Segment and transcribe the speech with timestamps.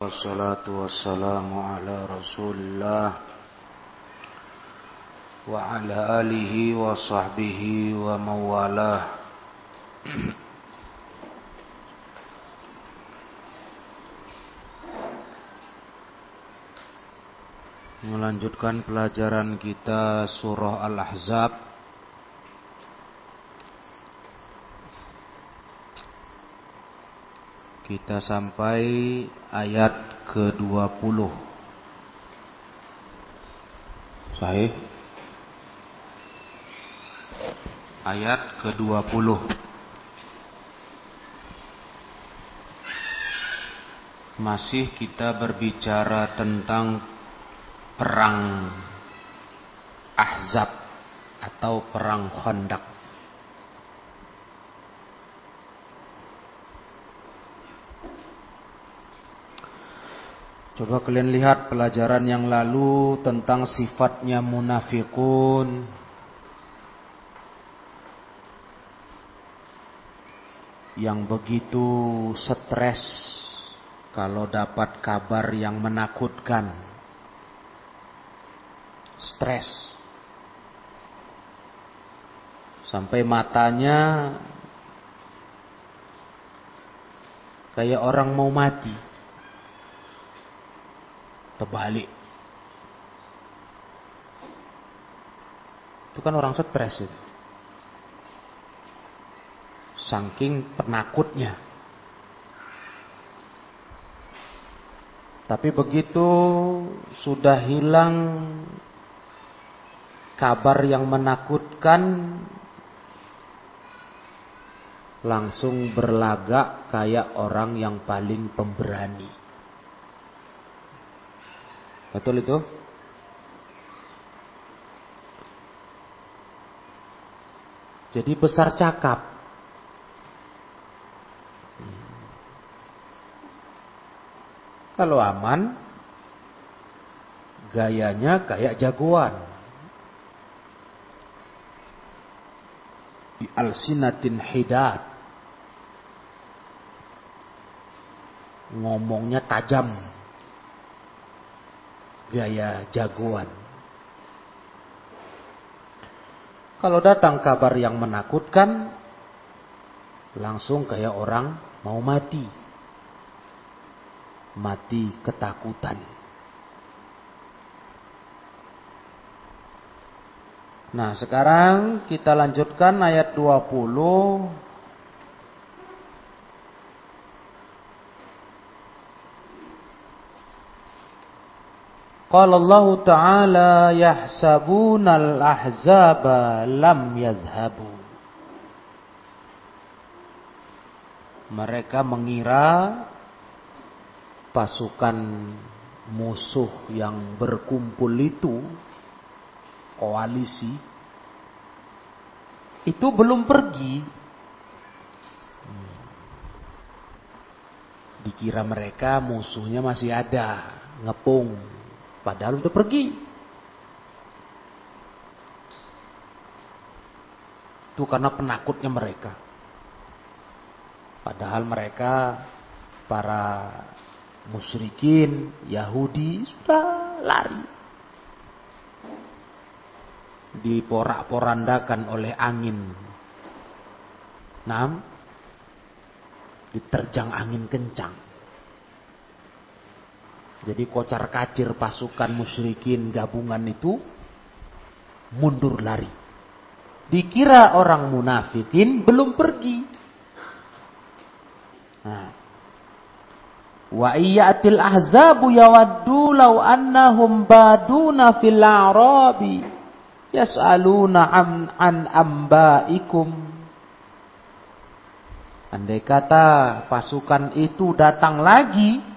[0.00, 3.20] Wassalatu wassalamu ala rasulillah
[5.44, 9.00] Wa ala alihi wa sahbihi wa mawalah.
[18.00, 21.69] Melanjutkan pelajaran kita surah Al-Ahzab.
[27.90, 28.86] Kita sampai
[29.50, 31.26] ayat ke-20.
[34.38, 34.70] Sahih?
[38.06, 39.26] Ayat ke-20.
[44.38, 47.02] Masih kita berbicara tentang
[47.98, 48.70] perang
[50.14, 50.70] Ahzab
[51.42, 52.89] atau perang Khandaq.
[60.80, 65.84] Coba kalian lihat pelajaran yang lalu tentang sifatnya munafikun.
[70.96, 71.88] Yang begitu
[72.32, 72.96] stres
[74.16, 76.72] kalau dapat kabar yang menakutkan.
[79.20, 79.68] Stres.
[82.88, 84.32] Sampai matanya
[87.76, 89.09] kayak orang mau mati
[91.60, 92.08] terbalik.
[96.10, 97.18] Itu kan orang stres itu.
[100.00, 101.60] Saking penakutnya.
[105.44, 106.28] Tapi begitu
[107.26, 108.14] sudah hilang
[110.38, 112.02] kabar yang menakutkan,
[115.26, 119.39] langsung berlagak kayak orang yang paling pemberani.
[122.10, 122.58] Betul itu?
[128.10, 129.22] Jadi besar cakap.
[134.98, 135.78] Kalau aman,
[137.70, 139.32] gayanya kayak jagoan.
[143.38, 145.06] Di alsinatin hidat.
[148.74, 150.19] Ngomongnya tajam
[152.30, 153.50] gaya jagoan.
[156.80, 158.88] Kalau datang kabar yang menakutkan,
[160.40, 162.46] langsung kayak orang mau mati.
[164.56, 166.00] Mati ketakutan.
[170.90, 174.69] Nah sekarang kita lanjutkan ayat 20
[182.30, 187.90] Qala Allah Ta'ala yahsabunal ahzaba lam yadhhabu.
[191.50, 193.02] Mereka mengira
[194.54, 195.18] pasukan
[196.14, 198.62] musuh yang berkumpul itu
[199.98, 200.70] koalisi
[202.86, 204.06] itu belum pergi.
[208.22, 211.79] Dikira mereka musuhnya masih ada, ngepung
[212.20, 213.04] Padahal udah pergi.
[217.96, 219.32] Itu karena penakutnya mereka.
[221.20, 222.44] Padahal mereka
[223.04, 223.72] para
[224.48, 227.62] musyrikin Yahudi sudah lari.
[230.60, 232.78] Diporak-porandakan oleh angin.
[234.64, 234.92] Nah,
[236.72, 238.29] diterjang angin kencang.
[240.60, 243.96] Jadi kocar kacir pasukan musyrikin gabungan itu
[245.40, 246.08] mundur lari.
[247.08, 249.76] Dikira orang munafikin belum pergi.
[252.04, 252.28] Nah.
[253.90, 259.66] Wa iyyatil ahzabu yawaddu law annahum baduna fil a'rabi
[260.30, 263.28] yas'aluna an, an ambaikum.
[265.74, 269.09] Andai kata pasukan itu datang lagi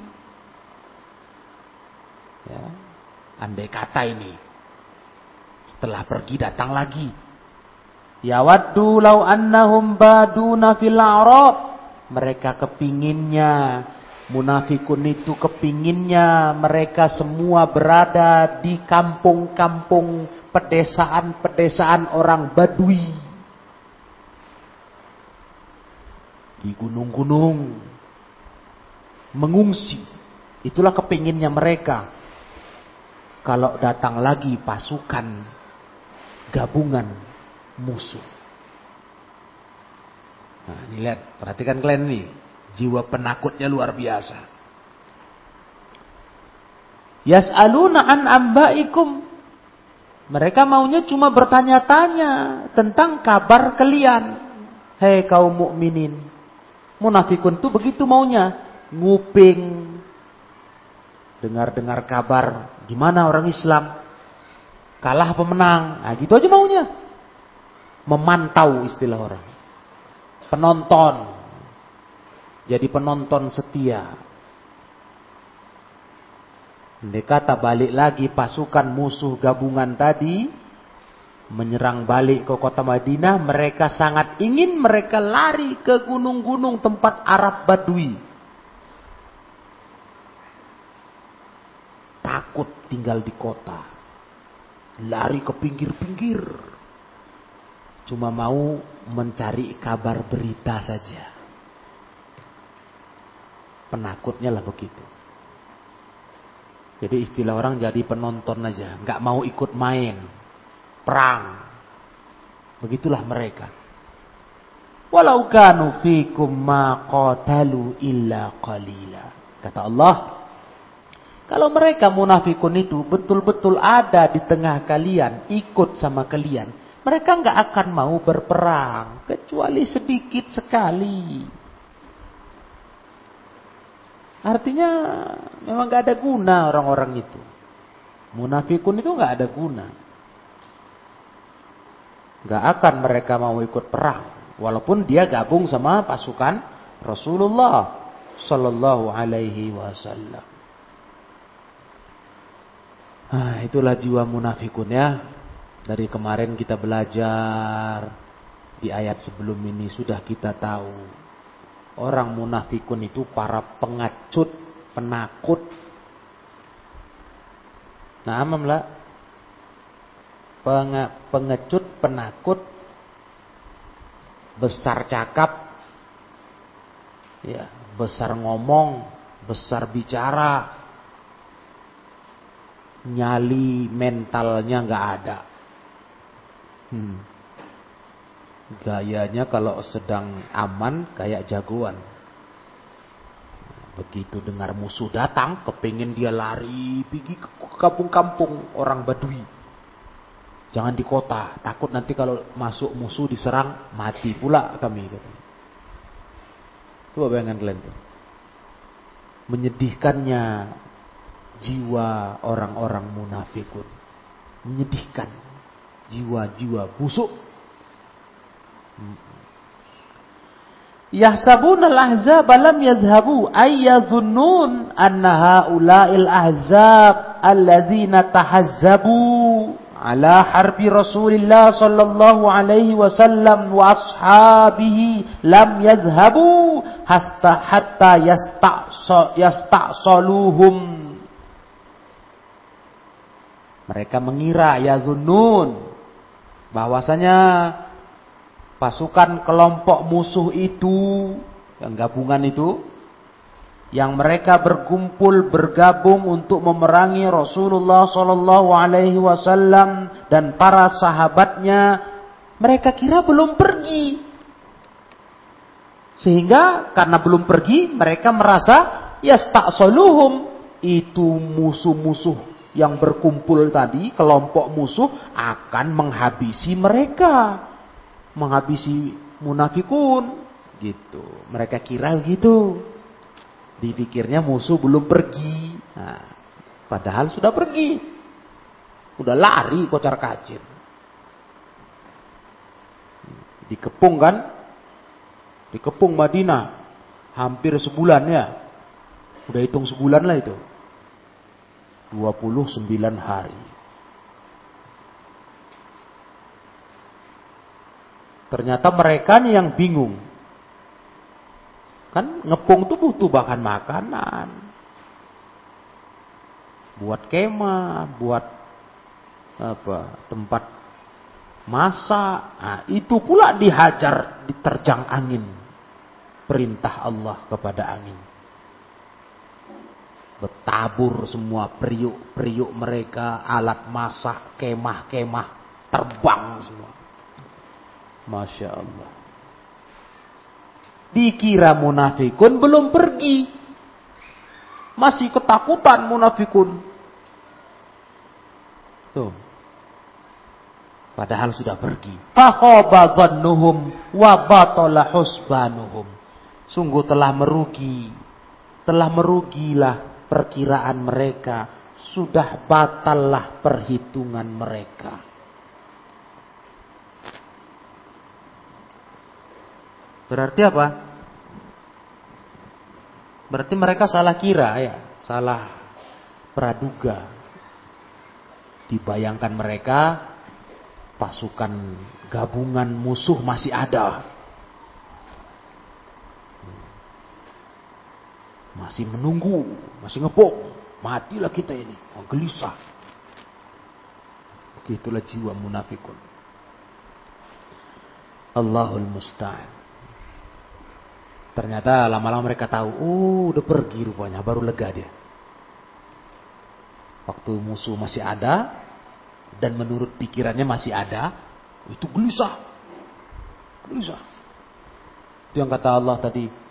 [2.47, 2.63] Ya.
[3.39, 4.31] Andai kata ini.
[5.67, 7.07] Setelah pergi datang lagi.
[8.23, 11.55] Ya waddu law annahum baduna fil a'rab.
[12.11, 13.83] Mereka kepinginnya.
[14.31, 23.03] Munafikun itu kepinginnya mereka semua berada di kampung-kampung pedesaan-pedesaan orang Badui.
[26.63, 27.91] Di gunung-gunung.
[29.35, 30.13] Mengungsi
[30.63, 32.12] Itulah kepinginnya mereka.
[33.43, 35.43] Kalau datang lagi pasukan
[36.55, 37.11] gabungan
[37.83, 38.23] musuh.
[40.63, 42.25] Nah, ini lihat, perhatikan kalian nih.
[42.79, 44.39] Jiwa penakutnya luar biasa.
[47.27, 49.21] Yas'aluna an ambaikum.
[50.31, 54.39] Mereka maunya cuma bertanya-tanya tentang kabar kalian.
[54.97, 56.15] Hei kaum mukminin.
[56.97, 58.55] Munafikun tuh begitu maunya.
[58.89, 59.91] Nguping.
[61.43, 62.72] Dengar-dengar kabar.
[62.87, 64.03] Gimana orang Islam?
[65.03, 65.83] Kalah apa menang?
[66.03, 66.83] Nah, gitu aja maunya.
[68.07, 69.45] Memantau istilah orang.
[70.47, 71.15] Penonton.
[72.67, 74.15] Jadi penonton setia.
[77.03, 80.63] Mendekata balik lagi pasukan musuh gabungan tadi
[81.53, 88.15] menyerang balik ke kota Madinah, mereka sangat ingin mereka lari ke gunung-gunung tempat Arab Badui.
[92.23, 93.83] Takut tinggal di kota.
[95.03, 96.41] Lari ke pinggir-pinggir.
[98.07, 98.79] Cuma mau
[99.11, 101.23] mencari kabar berita saja.
[103.91, 105.03] Penakutnya lah begitu.
[107.03, 110.15] Jadi istilah orang jadi penonton aja, nggak mau ikut main,
[111.03, 111.59] perang.
[112.79, 113.67] Begitulah mereka.
[115.11, 119.25] Walau kanu fikum ma qatalu illa qalila.
[119.59, 120.42] Kata Allah,
[121.53, 126.73] kalau mereka munafikun itu betul-betul ada di tengah kalian, ikut sama kalian,
[127.05, 131.45] mereka nggak akan mau berperang kecuali sedikit sekali.
[134.41, 134.89] Artinya
[135.61, 137.41] memang gak ada guna orang-orang itu.
[138.33, 139.87] Munafikun itu gak ada guna.
[142.49, 144.57] Gak akan mereka mau ikut perang.
[144.57, 146.59] Walaupun dia gabung sama pasukan
[147.05, 148.09] Rasulullah
[148.43, 150.52] Sallallahu Alaihi Wasallam.
[153.33, 155.17] Ah, itulah jiwa munafikun ya.
[155.81, 158.13] Dari kemarin kita belajar
[158.77, 160.93] di ayat sebelum ini sudah kita tahu.
[161.97, 164.53] Orang munafikun itu para pengacut,
[164.93, 165.65] penakut.
[168.21, 168.85] Nah, amamlah
[171.33, 172.61] pengecut, penakut,
[174.61, 175.73] besar cakap,
[177.41, 177.65] ya,
[177.97, 179.09] besar ngomong,
[179.49, 180.82] besar bicara,
[183.07, 185.37] nyali mentalnya nggak ada.
[186.93, 187.15] Hmm.
[188.79, 191.99] Gayanya kalau sedang aman kayak jagoan.
[193.93, 199.43] Begitu dengar musuh datang, kepingin dia lari, pergi ke kampung-kampung orang Badui.
[200.73, 205.05] Jangan di kota, takut nanti kalau masuk musuh diserang, mati pula kami.
[207.13, 207.95] Coba bayangkan kalian tuh.
[209.53, 210.41] Menyedihkannya
[211.63, 213.87] jiwa orang-orang munafikun.
[214.67, 215.31] Menyedihkan
[216.11, 217.31] jiwa-jiwa busuk
[221.13, 232.49] Yahsabuna al-ahzab lam yadhhabu ay yadhunnun anna haula'il ahzab alladzina tahazzabu ala harbi Rasulillah sallallahu
[232.49, 240.92] alaihi wasallam wa ashabihi lam yadhhabu hasta hatta yasta'sa yasta'saluhum
[243.93, 245.85] mereka mengira yadhunnun
[246.73, 247.37] bahwasanya
[248.81, 251.29] pasukan kelompok musuh itu,
[251.77, 252.81] yang gabungan itu,
[253.93, 262.01] yang mereka berkumpul bergabung untuk memerangi Rasulullah Sallallahu Alaihi Wasallam dan para sahabatnya,
[262.57, 264.17] mereka kira belum pergi,
[266.17, 268.77] sehingga karena belum pergi mereka merasa
[269.21, 269.37] ya
[269.77, 270.49] soluhum
[270.81, 277.69] itu musuh-musuh yang berkumpul tadi kelompok musuh akan menghabisi mereka
[278.33, 280.43] menghabisi munafikun
[280.81, 281.23] gitu.
[281.53, 282.81] Mereka kira gitu.
[283.77, 285.77] Dipikirnya musuh belum pergi.
[285.97, 286.23] Nah,
[286.89, 288.01] padahal sudah pergi.
[289.21, 290.61] Udah lari kocar kacir.
[293.69, 294.35] Dikepung kan?
[295.69, 296.81] Dikepung Madinah.
[297.33, 298.45] Hampir sebulan ya.
[299.49, 300.55] Udah hitung sebulan lah itu.
[302.13, 302.85] 29
[303.17, 303.61] hari.
[308.53, 310.13] Ternyata mereka nih yang bingung.
[312.13, 314.47] Kan ngepung tuh butuh bahan makanan.
[317.01, 318.45] Buat kemah, buat
[319.57, 320.63] apa tempat
[321.65, 322.39] masak.
[322.61, 325.49] Nah, itu pula dihajar, diterjang angin.
[326.45, 328.32] Perintah Allah kepada angin.
[330.41, 335.47] Bertabur semua periuk-periuk mereka, alat masak, kemah-kemah,
[335.87, 336.91] terbang semua.
[338.23, 339.11] Masya Allah.
[341.13, 343.45] Dikira munafikun belum pergi.
[344.97, 346.81] Masih ketakutan munafikun.
[349.13, 349.33] Tuh.
[351.13, 352.13] Padahal sudah pergi.
[352.33, 356.09] Fakhaba dhannuhum wa batala husbanuhum.
[356.65, 358.09] Sungguh telah merugi.
[358.83, 361.85] Telah merugilah perkiraan mereka.
[361.93, 365.21] Sudah batallah perhitungan mereka.
[370.25, 370.87] Berarti apa?
[373.53, 375.69] Berarti mereka salah kira ya, salah
[376.57, 377.29] praduga.
[378.89, 380.01] Dibayangkan mereka
[381.21, 381.93] pasukan
[382.33, 384.32] gabungan musuh masih ada.
[388.73, 389.69] Masih menunggu,
[390.01, 390.53] masih ngepok.
[391.03, 392.73] Matilah kita ini, oh, gelisah.
[394.81, 396.15] Begitulah jiwa munafikun.
[398.53, 399.69] Allahul musta'an.
[401.53, 405.09] Ternyata lama-lama mereka tahu, oh udah pergi rupanya, baru lega dia.
[407.29, 408.73] Waktu musuh masih ada,
[409.61, 411.29] dan menurut pikirannya masih ada,
[411.91, 412.57] itu gelisah.
[413.85, 414.21] Gelisah.
[415.51, 416.62] Itu yang kata Allah tadi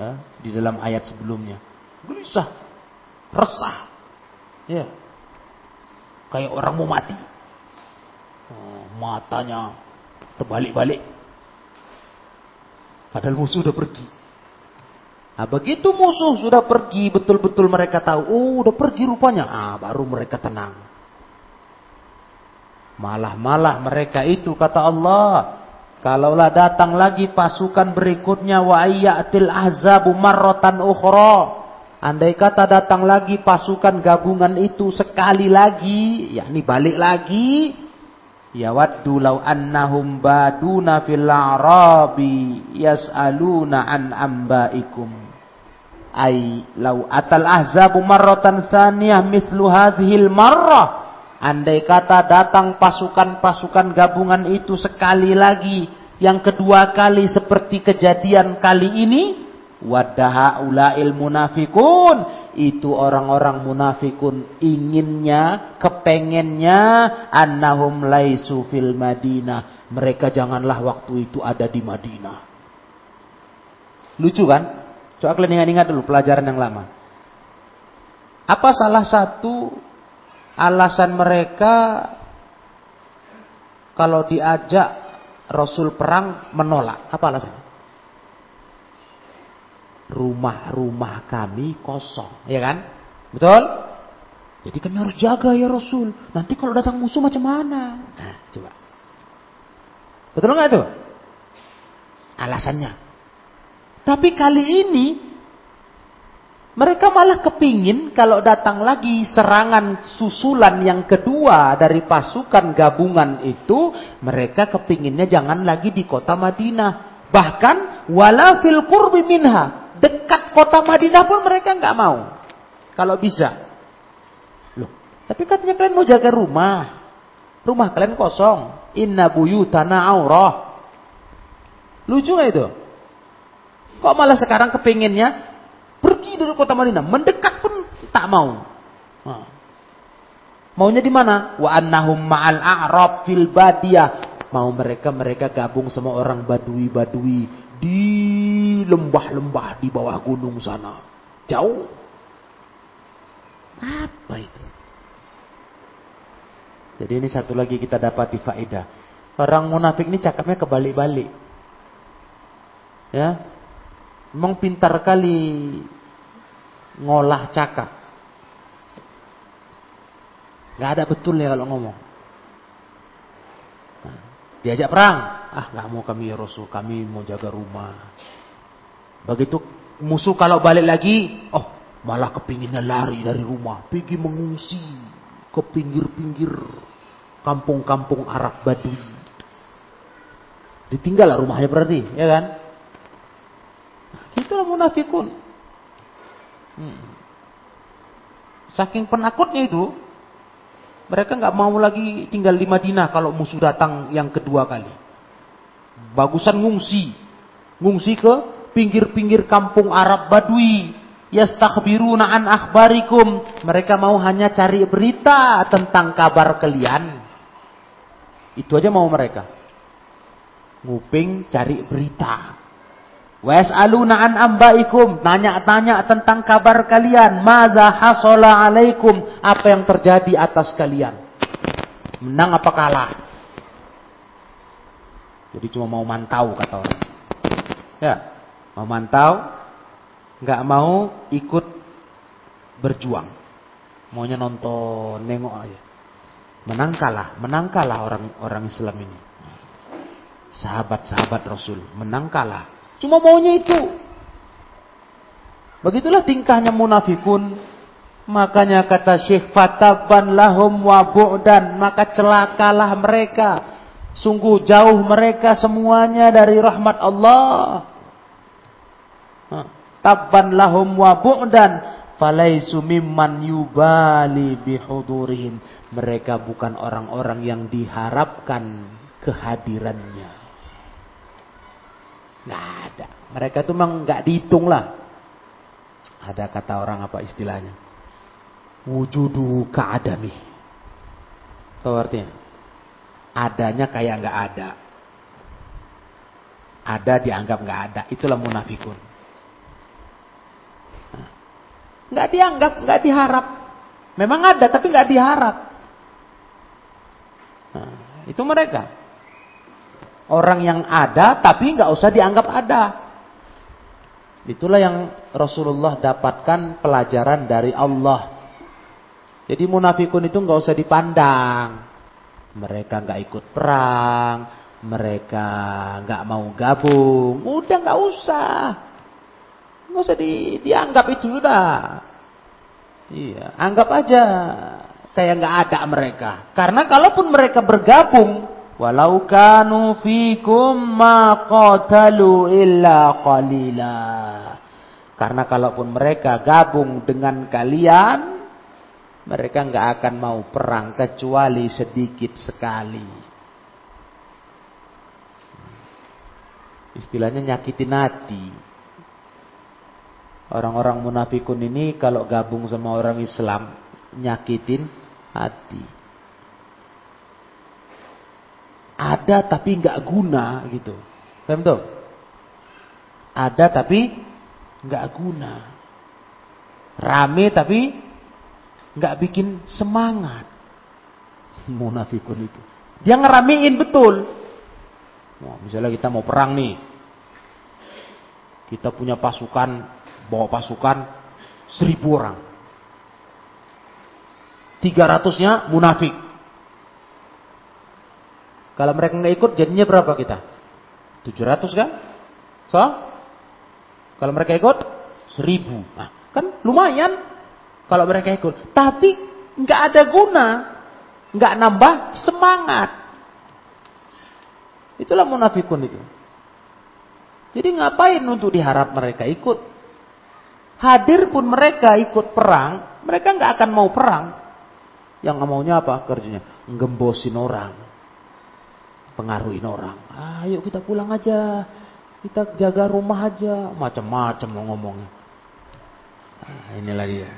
[0.00, 1.60] ya, di dalam ayat sebelumnya.
[2.08, 2.48] Gelisah.
[3.36, 3.76] Resah.
[4.64, 4.88] Ya.
[6.32, 7.16] Kayak orang mau mati.
[8.50, 9.76] Oh, matanya
[10.40, 11.04] terbalik-balik.
[13.12, 14.06] Padahal musuh sudah pergi.
[15.36, 19.44] Nah, begitu musuh sudah pergi, betul-betul mereka tahu, oh udah pergi rupanya.
[19.48, 20.74] Ah, baru mereka tenang.
[23.00, 25.59] Malah-malah mereka itu kata Allah,
[26.00, 31.60] kalaulah datang lagi pasukan berikutnya wa ayyatil ahzabu marratan ukhra.
[32.00, 37.76] Andai kata datang lagi pasukan gabungan itu sekali lagi, yakni balik lagi,
[38.56, 45.12] ya waddu law annahum baduna fil arabi yas'aluna an ambaikum.
[46.10, 50.99] Ay law atal ahzabu marratan thaniyah mithlu hadhil marrah
[51.40, 55.88] Andai kata datang pasukan-pasukan gabungan itu sekali lagi,
[56.20, 59.22] yang kedua kali seperti kejadian kali ini,
[59.80, 66.80] wadaha ulail munafikun, itu orang-orang munafikun inginnya, kepengennya,
[67.32, 69.88] annahum laisu fil Madinah.
[69.96, 72.38] Mereka janganlah waktu itu ada di Madinah.
[74.20, 74.62] Lucu kan?
[75.16, 76.84] Coba kalian ingat-ingat dulu pelajaran yang lama.
[78.44, 79.72] Apa salah satu
[80.58, 81.74] Alasan mereka
[83.94, 84.88] kalau diajak
[85.50, 87.10] Rasul perang menolak.
[87.10, 87.62] Apa alasannya?
[90.10, 92.76] Rumah-rumah kami kosong, ya kan?
[93.30, 93.62] Betul?
[94.66, 96.12] Jadi kami harus jaga ya Rasul.
[96.34, 97.96] Nanti kalau datang musuh macam mana?
[97.96, 98.70] Nah, coba.
[100.34, 100.82] Betul nggak itu?
[102.40, 102.90] Alasannya.
[104.04, 105.29] Tapi kali ini
[106.80, 113.92] mereka malah kepingin kalau datang lagi serangan susulan yang kedua dari pasukan gabungan itu,
[114.24, 117.28] mereka kepinginnya jangan lagi di kota Madinah.
[117.28, 122.40] Bahkan wala fil qurbi minha, dekat kota Madinah pun mereka nggak mau.
[122.96, 123.60] Kalau bisa.
[124.80, 124.88] Loh,
[125.28, 126.80] tapi katanya kalian mau jaga rumah.
[127.60, 128.88] Rumah kalian kosong.
[128.96, 130.80] Inna buyutana aurah.
[132.08, 132.66] Lucu gak itu?
[134.00, 135.49] Kok malah sekarang kepinginnya
[136.00, 138.64] Pergi dari kota Madinah, mendekat pun tak mau.
[140.80, 141.60] Maunya di mana?
[141.60, 144.08] Wa annahum ma'al a'rab fil badiyah.
[144.50, 147.46] Mau mereka mereka gabung sama orang badui-badui
[147.78, 148.00] di
[148.88, 150.98] lembah-lembah di bawah gunung sana.
[151.46, 151.86] Jauh.
[153.80, 154.64] Apa itu?
[157.00, 158.84] Jadi ini satu lagi kita dapati faedah.
[159.40, 161.32] Orang munafik ini cakapnya kebalik-balik.
[163.10, 163.40] Ya,
[164.30, 165.38] Memang pintar kali
[167.02, 167.88] ngolah cakap.
[170.78, 171.96] Gak ada betulnya kalau ngomong.
[174.06, 174.18] Nah,
[174.62, 175.16] diajak perang.
[175.50, 176.70] Ah gak mau kami ya Rasul.
[176.70, 178.14] Kami mau jaga rumah.
[179.26, 179.60] Begitu
[180.00, 181.50] musuh kalau balik lagi.
[181.52, 183.84] Oh malah kepinginnya lari dari rumah.
[183.90, 184.80] Pergi mengungsi
[185.50, 186.54] ke pinggir-pinggir
[187.42, 189.18] kampung-kampung Arab Badui.
[190.90, 192.44] Ditinggal rumahnya berarti, ya kan?
[194.40, 195.28] Itulah munafikun.
[196.80, 197.00] Hmm.
[198.72, 199.92] Saking penakutnya itu,
[201.10, 204.88] mereka nggak mau lagi tinggal di Madinah kalau musuh datang yang kedua kali.
[206.16, 207.12] Bagusan ngungsi,
[207.82, 208.34] ngungsi ke
[208.72, 210.94] pinggir-pinggir kampung Arab Badui,
[211.34, 213.42] Yastakhbiruna an akhbarikum.
[213.66, 217.20] Mereka mau hanya cari berita tentang kabar kalian.
[218.54, 219.44] Itu aja mau mereka.
[220.86, 222.59] Nguping cari berita.
[223.40, 227.40] Was'aluna an ambaikum, nanya-tanya tentang kabar kalian.
[227.40, 231.16] Maza hasala alaikum, apa yang terjadi atas kalian?
[232.20, 233.10] Menang apa kalah?
[235.56, 237.00] Jadi cuma mau mantau kata orang.
[237.96, 238.14] Ya,
[238.76, 239.32] mau mantau,
[240.44, 241.64] nggak mau ikut
[242.84, 243.28] berjuang.
[244.12, 245.80] Maunya nonton, nengok aja.
[246.68, 249.18] Menang kalah, menang kalah orang-orang Islam ini.
[250.60, 253.80] Sahabat-sahabat Rasul, menang kalah Cuma maunya itu.
[255.80, 257.56] Begitulah tingkahnya munafikun.
[258.28, 261.80] Makanya kata Syekh Fataban lahum wa bu'dan.
[261.80, 263.50] Maka celakalah mereka.
[264.12, 267.88] Sungguh jauh mereka semuanya dari rahmat Allah.
[270.04, 271.72] Tabban lahum wa bu'dan.
[272.20, 275.56] Falaisu mimman yubali bihudurihim.
[275.96, 278.84] Mereka bukan orang-orang yang diharapkan
[279.24, 280.39] kehadirannya.
[282.94, 283.06] Ada.
[283.36, 284.98] Mereka itu memang nggak dihitung lah.
[286.20, 287.72] Ada kata orang apa istilahnya?
[288.84, 290.32] Wujudu ka'adami.
[291.80, 292.28] So artinya?
[293.32, 294.68] Adanya kayak nggak ada.
[296.84, 298.00] Ada dianggap nggak ada.
[298.10, 298.98] Itulah munafikun.
[302.10, 303.46] Nggak dianggap, nggak diharap.
[304.18, 305.56] Memang ada tapi nggak diharap.
[307.70, 308.99] Nah, itu mereka.
[310.30, 312.82] Orang yang ada tapi nggak usah dianggap ada.
[314.46, 314.96] Itulah yang
[315.34, 318.40] Rasulullah dapatkan pelajaran dari Allah.
[319.50, 321.68] Jadi munafikun itu nggak usah dipandang.
[322.54, 324.36] Mereka nggak ikut perang,
[324.86, 325.48] mereka
[326.02, 328.54] nggak mau gabung, udah nggak usah,
[329.86, 332.02] nggak usah di, dianggap itu sudah.
[333.10, 334.22] Iya, anggap aja
[335.14, 336.30] kayak nggak ada mereka.
[336.58, 338.49] Karena kalaupun mereka bergabung,
[338.80, 343.98] Walau kanu fikum ma qatalu illa qalila.
[345.20, 348.40] Karena kalaupun mereka gabung dengan kalian,
[349.28, 353.04] mereka nggak akan mau perang kecuali sedikit sekali.
[356.96, 358.44] Istilahnya nyakitin hati.
[360.56, 363.76] Orang-orang munafikun ini kalau gabung sama orang Islam
[364.16, 364.88] nyakitin
[365.36, 365.99] hati
[369.00, 370.92] ada tapi nggak guna gitu.
[371.48, 371.80] Paham tuh?
[373.32, 374.12] Ada tapi
[374.84, 375.54] nggak guna.
[377.00, 377.96] Rame tapi
[378.92, 380.44] nggak bikin semangat.
[381.80, 382.60] Munafikun itu.
[383.00, 384.28] Dia ngeramein betul.
[385.40, 386.76] Wah, misalnya kita mau perang nih.
[388.68, 389.88] Kita punya pasukan,
[390.28, 391.08] bawa pasukan
[391.72, 392.38] seribu orang.
[394.84, 396.29] Tiga ratusnya munafik.
[398.80, 400.40] Kalau mereka nggak ikut jadinya berapa kita?
[401.28, 401.88] 700 kan?
[402.72, 402.80] So?
[404.16, 404.78] Kalau mereka ikut
[405.36, 406.00] 1000.
[406.00, 407.20] Nah, kan lumayan
[407.92, 408.72] kalau mereka ikut.
[408.72, 409.20] Tapi
[409.60, 410.46] nggak ada guna,
[411.36, 412.88] nggak nambah semangat.
[414.96, 416.00] Itulah munafikun itu.
[417.52, 419.60] Jadi ngapain untuk diharap mereka ikut?
[420.80, 424.40] Hadir pun mereka ikut perang, mereka nggak akan mau perang.
[425.20, 426.64] Yang maunya apa kerjanya?
[426.64, 427.89] Ngembosin orang
[429.20, 429.96] pengaruhin orang.
[430.40, 431.68] Ayo kita pulang aja.
[432.24, 433.68] Kita jaga rumah aja.
[433.76, 435.08] Macam-macam mau ngomongnya.
[436.40, 437.30] Nah, inilah dia.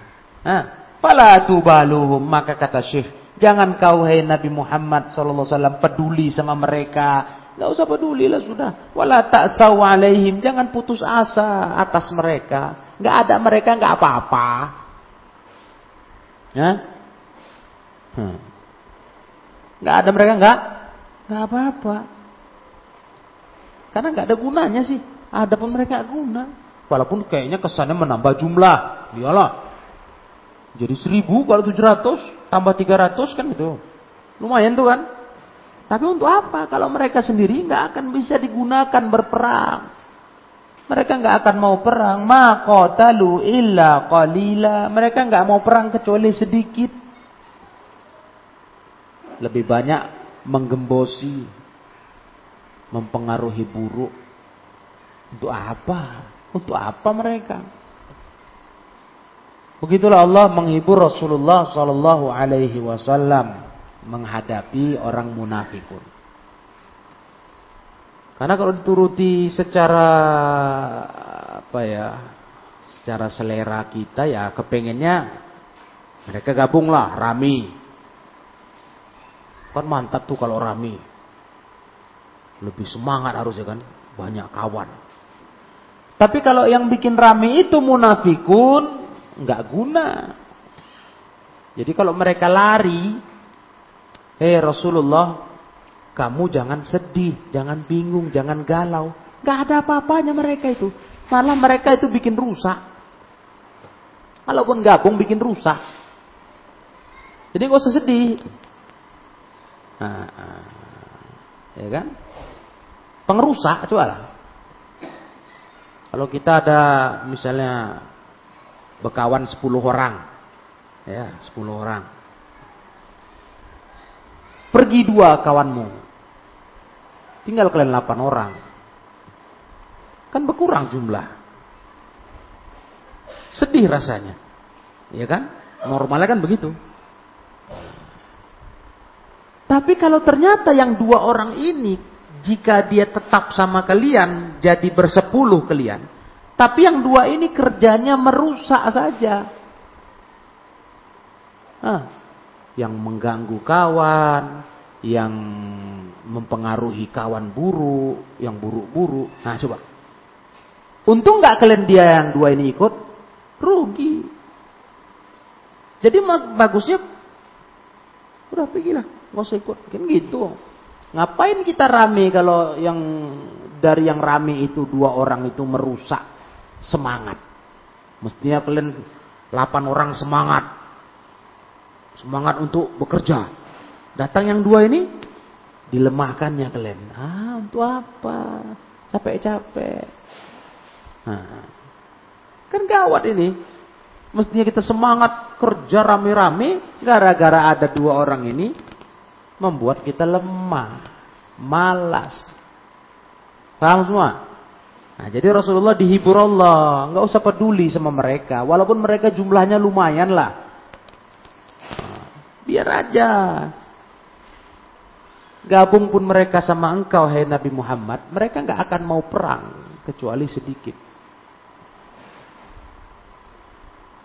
[0.47, 0.63] Nah,
[1.03, 2.23] fala tubaluhum.
[2.23, 7.43] Maka kata Syekh, jangan kau hai Nabi Muhammad wasallam peduli sama mereka.
[7.55, 8.71] Enggak usah peduli lah sudah.
[8.97, 10.41] Wala ta'sau alaihim.
[10.41, 12.95] Jangan putus asa atas mereka.
[12.97, 14.49] Enggak ada mereka enggak apa-apa.
[16.57, 16.71] Ya?
[18.19, 18.39] Hmm.
[19.79, 20.59] Enggak ada mereka enggak
[21.33, 21.97] Gak apa-apa.
[23.97, 25.01] Karena gak ada gunanya sih.
[25.33, 26.53] Ada pun mereka guna.
[26.93, 28.77] Walaupun kayaknya kesannya menambah jumlah.
[29.17, 29.51] Iyalah.
[30.77, 32.21] Jadi seribu kalau tujuh ratus
[32.53, 33.81] tambah tiga ratus kan itu.
[34.45, 35.09] Lumayan tuh kan.
[35.89, 36.69] Tapi untuk apa?
[36.69, 39.89] Kalau mereka sendiri gak akan bisa digunakan berperang.
[40.85, 42.29] Mereka gak akan mau perang.
[42.29, 44.93] Ma qatalu illa qalila.
[44.93, 46.93] Mereka gak mau perang kecuali sedikit.
[49.41, 51.47] Lebih banyak menggembosi,
[52.91, 54.13] mempengaruhi buruk.
[55.33, 56.29] Untuk apa?
[56.53, 57.59] Untuk apa mereka?
[59.83, 63.67] Begitulah Allah menghibur Rasulullah Sallallahu Alaihi Wasallam
[64.07, 66.05] menghadapi orang munafikun.
[68.39, 70.07] Karena kalau dituruti secara
[71.63, 72.07] apa ya
[72.99, 75.15] secara selera kita ya kepengennya
[76.31, 77.82] mereka gabunglah rami.
[79.73, 80.95] Kan mantap tuh kalau rami.
[82.63, 83.81] Lebih semangat harusnya kan,
[84.15, 84.89] banyak kawan.
[86.21, 89.09] Tapi kalau yang bikin rami itu munafikun,
[89.43, 90.09] nggak guna.
[91.73, 93.17] Jadi kalau mereka lari,
[94.39, 95.51] hei Rasulullah,
[96.13, 99.11] kamu jangan sedih, jangan bingung, jangan galau.
[99.43, 100.93] Nggak ada apa-apanya mereka itu.
[101.33, 102.79] Malah mereka itu bikin rusak.
[104.45, 105.81] Kalaupun gabung bikin rusak.
[107.57, 108.37] Jadi nggak usah sedih.
[110.03, 110.27] Nah,
[111.79, 112.07] ya kan?
[113.23, 114.21] Pengerusak coba lah.
[116.11, 116.81] Kalau kita ada
[117.31, 118.03] misalnya
[118.99, 120.15] bekawan 10 orang.
[121.07, 122.03] Ya, 10 orang.
[124.75, 125.87] Pergi dua kawanmu.
[127.47, 128.53] Tinggal kalian 8 orang.
[130.35, 131.27] Kan berkurang jumlah.
[133.55, 134.35] Sedih rasanya.
[135.13, 135.53] Ya kan?
[135.87, 136.73] Normalnya kan begitu.
[139.73, 141.97] Tapi kalau ternyata yang dua orang ini,
[142.45, 146.05] jika dia tetap sama kalian, jadi bersepuluh kalian.
[146.61, 149.49] Tapi yang dua ini kerjanya merusak saja.
[151.81, 152.05] Ah,
[152.77, 154.61] yang mengganggu kawan,
[155.01, 155.33] yang
[156.29, 159.33] mempengaruhi kawan buruk, yang buruk-buruk.
[159.41, 159.81] Nah coba.
[161.09, 162.93] Untung nggak kalian dia yang dua ini ikut?
[163.57, 164.21] Rugi.
[166.05, 166.19] Jadi
[166.61, 167.01] bagusnya
[168.53, 169.79] udah pergilah nggak usah ikut.
[169.89, 170.53] Kan gitu.
[171.13, 172.99] Ngapain kita rame kalau yang
[173.83, 176.23] dari yang rame itu dua orang itu merusak
[176.85, 177.37] semangat.
[178.23, 178.95] Mestinya kalian
[179.51, 180.65] delapan orang semangat.
[182.17, 183.49] Semangat untuk bekerja.
[184.15, 185.09] Datang yang dua ini
[185.89, 187.01] dilemahkannya kalian.
[187.17, 188.39] Ah, untuk apa?
[189.13, 190.05] Capek-capek.
[191.29, 191.65] Nah,
[192.69, 193.53] kan gawat ini.
[194.33, 198.73] Mestinya kita semangat kerja rame-rame gara-gara ada dua orang ini
[199.63, 201.07] membuat kita lemah,
[201.55, 202.35] malas.
[203.79, 204.29] Paham semua?
[205.15, 210.51] Nah, jadi Rasulullah dihibur Allah, nggak usah peduli sama mereka, walaupun mereka jumlahnya lumayan lah.
[211.95, 212.27] Nah,
[212.67, 213.31] biar aja.
[215.63, 219.63] Gabung pun mereka sama engkau, hai Nabi Muhammad, mereka nggak akan mau perang
[220.03, 220.97] kecuali sedikit.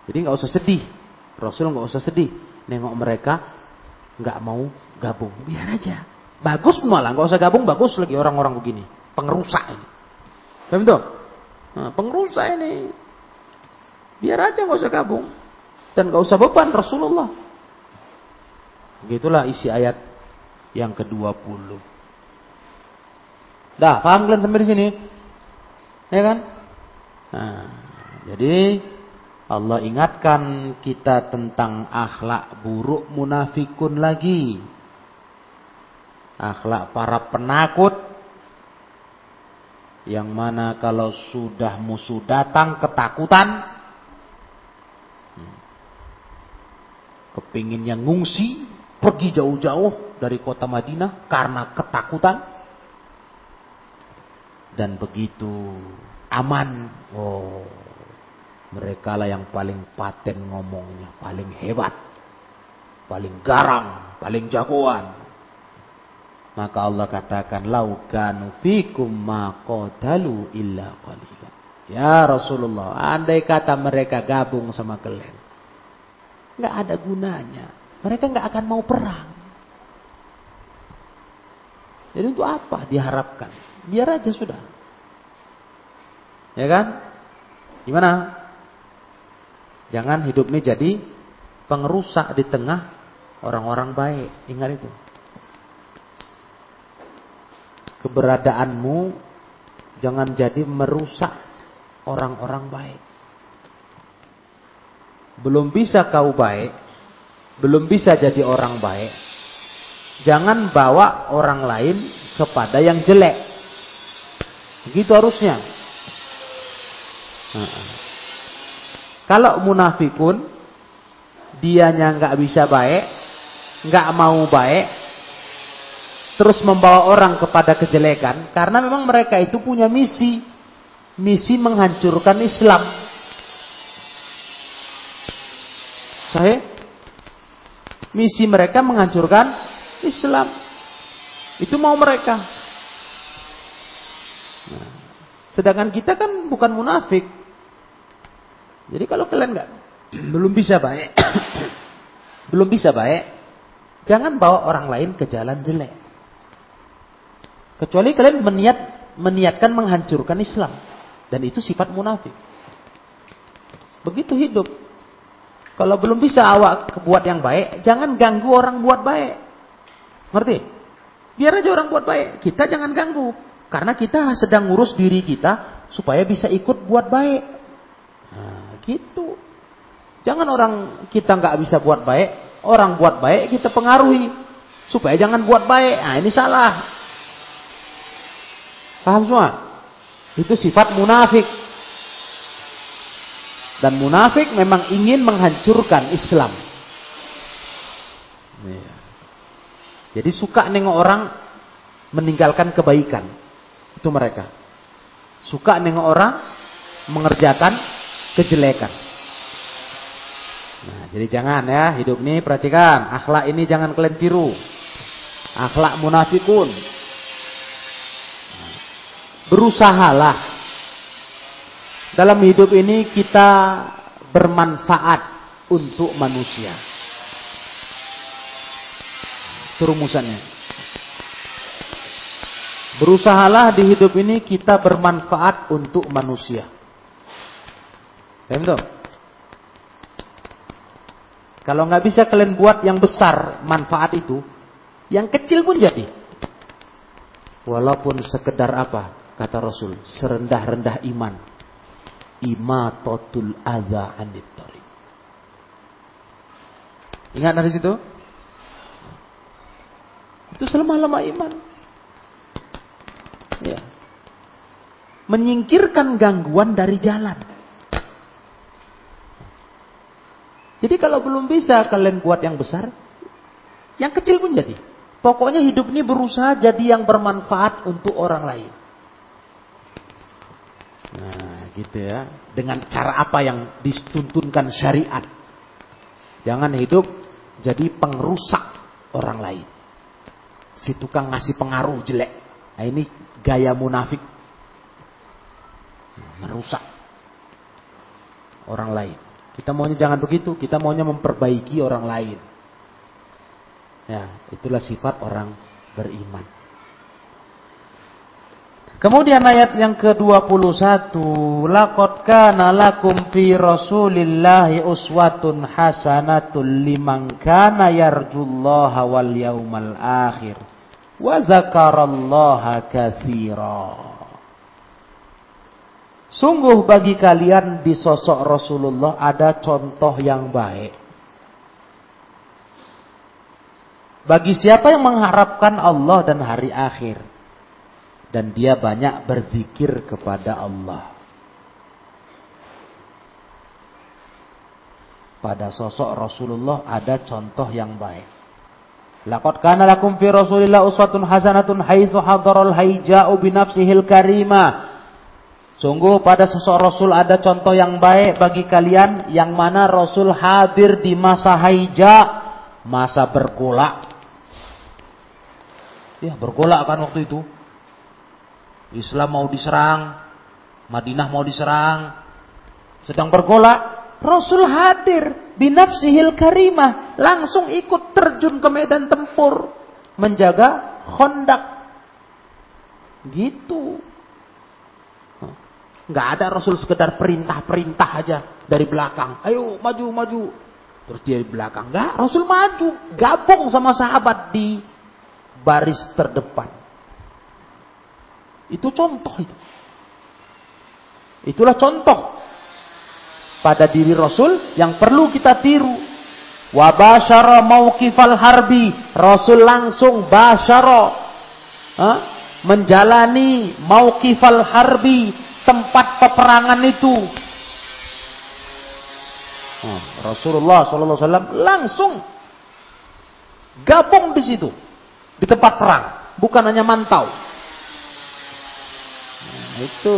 [0.08, 0.82] Jadi nggak usah sedih.
[1.38, 2.32] Rasul nggak usah sedih.
[2.64, 3.57] Nengok mereka
[4.18, 4.66] nggak mau
[4.98, 6.02] gabung, biar aja.
[6.38, 8.82] Bagus malah, nggak usah gabung, bagus lagi orang-orang begini,
[9.14, 9.86] pengerusak ini.
[10.68, 11.00] Paham tuh?
[11.78, 12.90] Nah, pengerusak ini,
[14.18, 15.26] biar aja nggak usah gabung
[15.94, 17.30] dan nggak usah beban Rasulullah.
[19.06, 19.94] Begitulah isi ayat
[20.74, 21.78] yang ke-20.
[23.78, 24.86] Dah, paham kalian sampai di sini?
[26.10, 26.38] Ya kan?
[27.30, 27.66] Nah,
[28.26, 28.82] jadi
[29.48, 34.60] Allah ingatkan kita tentang akhlak buruk munafikun lagi.
[36.36, 37.96] Akhlak para penakut.
[40.04, 43.64] Yang mana kalau sudah musuh datang ketakutan.
[47.32, 48.68] Kepinginnya ngungsi
[49.00, 52.36] pergi jauh-jauh dari kota Madinah karena ketakutan.
[54.76, 55.72] Dan begitu
[56.28, 56.92] aman.
[57.16, 57.87] Oh
[58.68, 61.94] mereka lah yang paling paten ngomongnya, paling hebat,
[63.08, 65.16] paling garang, paling jagoan.
[66.52, 71.50] Maka Allah katakan, laukanu fikum ma qatalu illa qalila.
[71.88, 75.36] Ya Rasulullah, andai kata mereka gabung sama kalian,
[76.60, 77.66] nggak ada gunanya.
[78.04, 79.28] Mereka nggak akan mau perang.
[82.12, 83.50] Jadi untuk apa diharapkan?
[83.88, 84.60] Biar aja sudah.
[86.58, 86.86] Ya kan?
[87.86, 88.37] Gimana?
[89.88, 90.90] Jangan hidup ini jadi
[91.64, 92.92] pengerusak di tengah
[93.40, 94.28] orang-orang baik.
[94.52, 94.90] Ingat itu.
[98.04, 98.98] Keberadaanmu
[99.98, 101.32] jangan jadi merusak
[102.06, 103.00] orang-orang baik.
[105.38, 106.74] Belum bisa kau baik,
[107.62, 109.12] belum bisa jadi orang baik.
[110.26, 111.96] Jangan bawa orang lain
[112.34, 113.38] kepada yang jelek.
[114.90, 115.62] Begitu harusnya.
[119.28, 120.40] Kalau munafikun
[121.60, 123.04] dianya nggak bisa baik,
[123.84, 124.86] nggak mau baik,
[126.40, 130.40] terus membawa orang kepada kejelekan karena memang mereka itu punya misi,
[131.20, 132.82] misi menghancurkan Islam.
[136.32, 136.64] Saya
[138.16, 139.52] misi mereka menghancurkan
[140.04, 140.48] Islam.
[141.60, 142.38] Itu mau mereka.
[144.72, 144.88] Nah,
[145.52, 147.37] sedangkan kita kan bukan munafik.
[148.88, 149.68] Jadi kalau kalian nggak
[150.32, 151.12] belum bisa baik,
[152.52, 153.22] belum bisa baik,
[154.08, 155.92] jangan bawa orang lain ke jalan jelek.
[157.78, 158.78] Kecuali kalian meniat
[159.18, 160.72] meniatkan menghancurkan Islam
[161.28, 162.32] dan itu sifat munafik.
[164.02, 164.66] Begitu hidup.
[165.78, 169.34] Kalau belum bisa awak buat yang baik, jangan ganggu orang buat baik.
[170.34, 170.56] Ngerti?
[171.38, 172.42] Biar aja orang buat baik.
[172.42, 173.30] Kita jangan ganggu.
[173.70, 177.42] Karena kita sedang ngurus diri kita supaya bisa ikut buat baik.
[178.34, 179.38] Nah, gitu.
[180.26, 180.72] Jangan orang
[181.08, 184.28] kita nggak bisa buat baik, orang buat baik kita pengaruhi
[184.90, 185.96] supaya jangan buat baik.
[186.00, 186.72] Nah, ini salah.
[189.04, 189.48] Paham semua?
[190.36, 191.46] Itu sifat munafik.
[193.78, 196.50] Dan munafik memang ingin menghancurkan Islam.
[198.66, 198.92] Iya.
[200.18, 201.20] Jadi suka nengok orang
[202.10, 203.22] meninggalkan kebaikan.
[203.94, 204.50] Itu mereka.
[205.46, 206.32] Suka nengok orang
[207.06, 207.97] mengerjakan
[208.38, 208.92] kejelekan.
[210.78, 214.54] Nah, jadi jangan ya hidup ini perhatikan akhlak ini jangan kalian tiru.
[215.58, 216.70] Akhlak munafikun.
[219.50, 220.38] Berusahalah
[222.14, 223.50] dalam hidup ini kita
[224.30, 225.20] bermanfaat
[225.74, 226.76] untuk manusia.
[229.74, 230.40] Itu rumusannya.
[232.98, 236.77] Berusahalah di hidup ini kita bermanfaat untuk manusia.
[238.48, 238.64] Paham
[241.68, 244.40] Kalau nggak bisa kalian buat yang besar manfaat itu,
[245.12, 246.08] yang kecil pun jadi.
[247.68, 251.36] Walaupun sekedar apa, kata Rasul, serendah-rendah iman
[252.42, 254.46] imatatul adza anit.
[257.36, 257.92] Ingat dari situ?
[260.56, 261.52] Itu selama-lama iman.
[263.60, 263.78] Ya.
[265.28, 267.36] Menyingkirkan gangguan dari jalan.
[270.78, 272.86] Jadi kalau belum bisa kalian buat yang besar,
[273.98, 274.78] yang kecil pun jadi.
[275.18, 278.70] Pokoknya hidup ini berusaha jadi yang bermanfaat untuk orang lain.
[281.18, 282.30] Nah, gitu ya.
[282.54, 285.26] Dengan cara apa yang dituntunkan syariat.
[286.46, 287.02] Jangan hidup
[287.58, 288.62] jadi pengrusak
[289.18, 289.66] orang lain.
[290.78, 292.30] Si tukang ngasih pengaruh jelek.
[292.78, 293.02] Nah, ini
[293.42, 294.22] gaya munafik.
[296.38, 296.82] Merusak
[298.70, 299.27] orang lain.
[299.58, 302.38] Kita maunya jangan begitu, kita maunya memperbaiki orang lain.
[304.06, 305.50] Ya, itulah sifat orang
[305.98, 306.46] beriman.
[308.98, 311.14] Kemudian ayat yang ke-21,
[311.70, 320.58] laqad kana lakum fi Rasulillahi uswatun hasanatul liman kana yarjullaha wal yaumal akhir
[321.22, 324.17] wa dzakarallaha katsira.
[326.28, 330.92] Sungguh bagi kalian di sosok Rasulullah ada contoh yang baik.
[334.28, 337.16] Bagi siapa yang mengharapkan Allah dan hari akhir
[338.28, 341.16] dan dia banyak berzikir kepada Allah.
[345.40, 348.28] Pada sosok Rasulullah ada contoh yang baik.
[349.24, 354.87] Laqad kana lakum fi Rasulillah uswatun hasanatun haitsu hadaral haija'u bi nafsihil karima.
[355.78, 361.14] Sungguh pada sosok Rasul ada contoh yang baik bagi kalian yang mana Rasul hadir di
[361.14, 362.16] masa haija,
[362.82, 364.10] masa bergolak.
[366.18, 367.46] Ya, bergolak kan waktu itu.
[368.90, 370.18] Islam mau diserang,
[370.90, 372.10] Madinah mau diserang,
[373.06, 379.70] sedang bergolak, Rasul hadir binafsihil karimah, langsung ikut terjun ke medan tempur,
[380.18, 381.62] menjaga Khandaq.
[383.30, 384.07] Gitu.
[386.08, 389.44] Nggak ada Rasul sekedar perintah-perintah aja dari belakang.
[389.44, 390.42] Ayo maju maju.
[391.08, 391.88] Terus dia di belakang.
[391.88, 394.80] Enggak, Rasul maju, gabung sama sahabat di
[395.64, 396.68] baris terdepan.
[398.68, 399.56] Itu contoh itu.
[401.48, 402.36] Itulah contoh
[403.64, 405.96] pada diri Rasul yang perlu kita tiru.
[406.76, 408.92] Wa basyara mauqifal harbi.
[409.16, 411.28] Rasul langsung basyara
[412.68, 415.32] menjalani mauqifal harbi,
[415.68, 417.14] tempat peperangan itu.
[420.24, 422.12] Rasulullah sallallahu alaihi wasallam langsung
[423.86, 424.72] gabung di situ
[425.38, 426.04] di tempat perang,
[426.40, 427.28] bukan hanya mantau.
[429.78, 430.16] Itu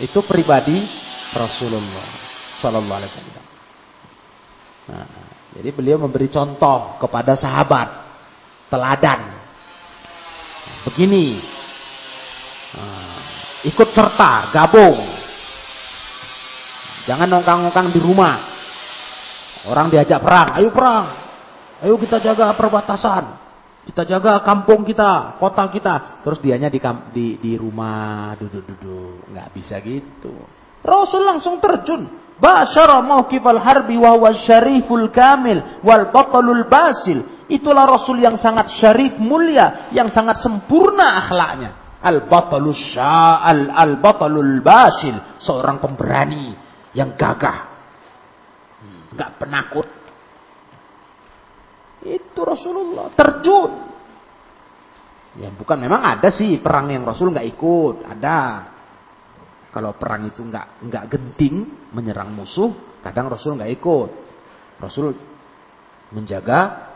[0.00, 0.88] itu pribadi
[1.36, 2.08] Rasulullah
[2.56, 3.44] sallallahu alaihi wasallam.
[4.86, 5.06] Nah,
[5.60, 7.88] jadi beliau memberi contoh kepada sahabat
[8.72, 9.34] teladan.
[10.88, 11.42] Begini.
[12.72, 13.25] Nah,
[13.66, 15.16] ikut serta, gabung
[17.06, 18.34] Jangan nongkang-nongkang di rumah.
[19.70, 21.06] Orang diajak perang, ayo perang.
[21.80, 23.46] Ayo kita jaga perbatasan.
[23.86, 26.26] Kita jaga kampung kita, kota kita.
[26.26, 26.82] Terus dianya di
[27.14, 29.30] di, di rumah duduk-duduk.
[29.30, 30.34] Nggak bisa gitu.
[30.82, 32.26] Rasul langsung terjun.
[32.36, 37.46] Basyara mauqifal harbi wa huwa syariful kamil wal batalul basil.
[37.46, 41.85] Itulah Rasul yang sangat syarif mulia, yang sangat sempurna akhlaknya.
[42.06, 46.54] Al-batalul sya al-batalul basil, seorang pemberani
[46.94, 47.58] yang gagah.
[49.10, 49.88] Enggak hmm, penakut.
[52.06, 53.72] Itu Rasulullah terjun.
[55.36, 58.72] Ya bukan memang ada sih perang yang Rasul nggak ikut, ada.
[59.74, 64.10] Kalau perang itu nggak nggak genting menyerang musuh, kadang Rasul nggak ikut.
[64.80, 65.12] Rasul
[66.14, 66.88] menjaga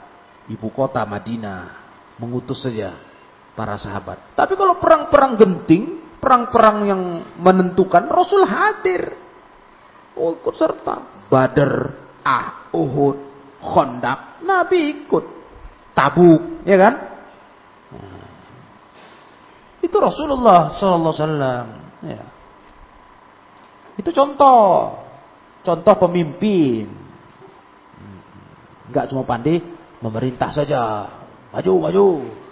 [0.48, 1.68] ibu kota Madinah,
[2.16, 3.09] mengutus saja
[3.54, 4.34] para sahabat.
[4.38, 7.02] Tapi kalau perang-perang genting, perang-perang yang
[7.40, 9.16] menentukan, Rasul hadir.
[10.16, 11.26] Oh, ikut serta.
[11.30, 13.16] Badar, Ah, Uhud,
[13.64, 15.24] Khandaq, Nabi ikut.
[15.96, 16.94] Tabuk, ya kan?
[17.92, 18.28] Nah,
[19.80, 21.66] itu Rasulullah sallallahu alaihi wasallam,
[22.04, 22.22] ya.
[24.00, 24.96] Itu contoh.
[25.60, 26.88] Contoh pemimpin.
[28.88, 29.60] Enggak cuma pandai
[30.00, 31.04] memerintah saja.
[31.52, 32.06] Maju, maju,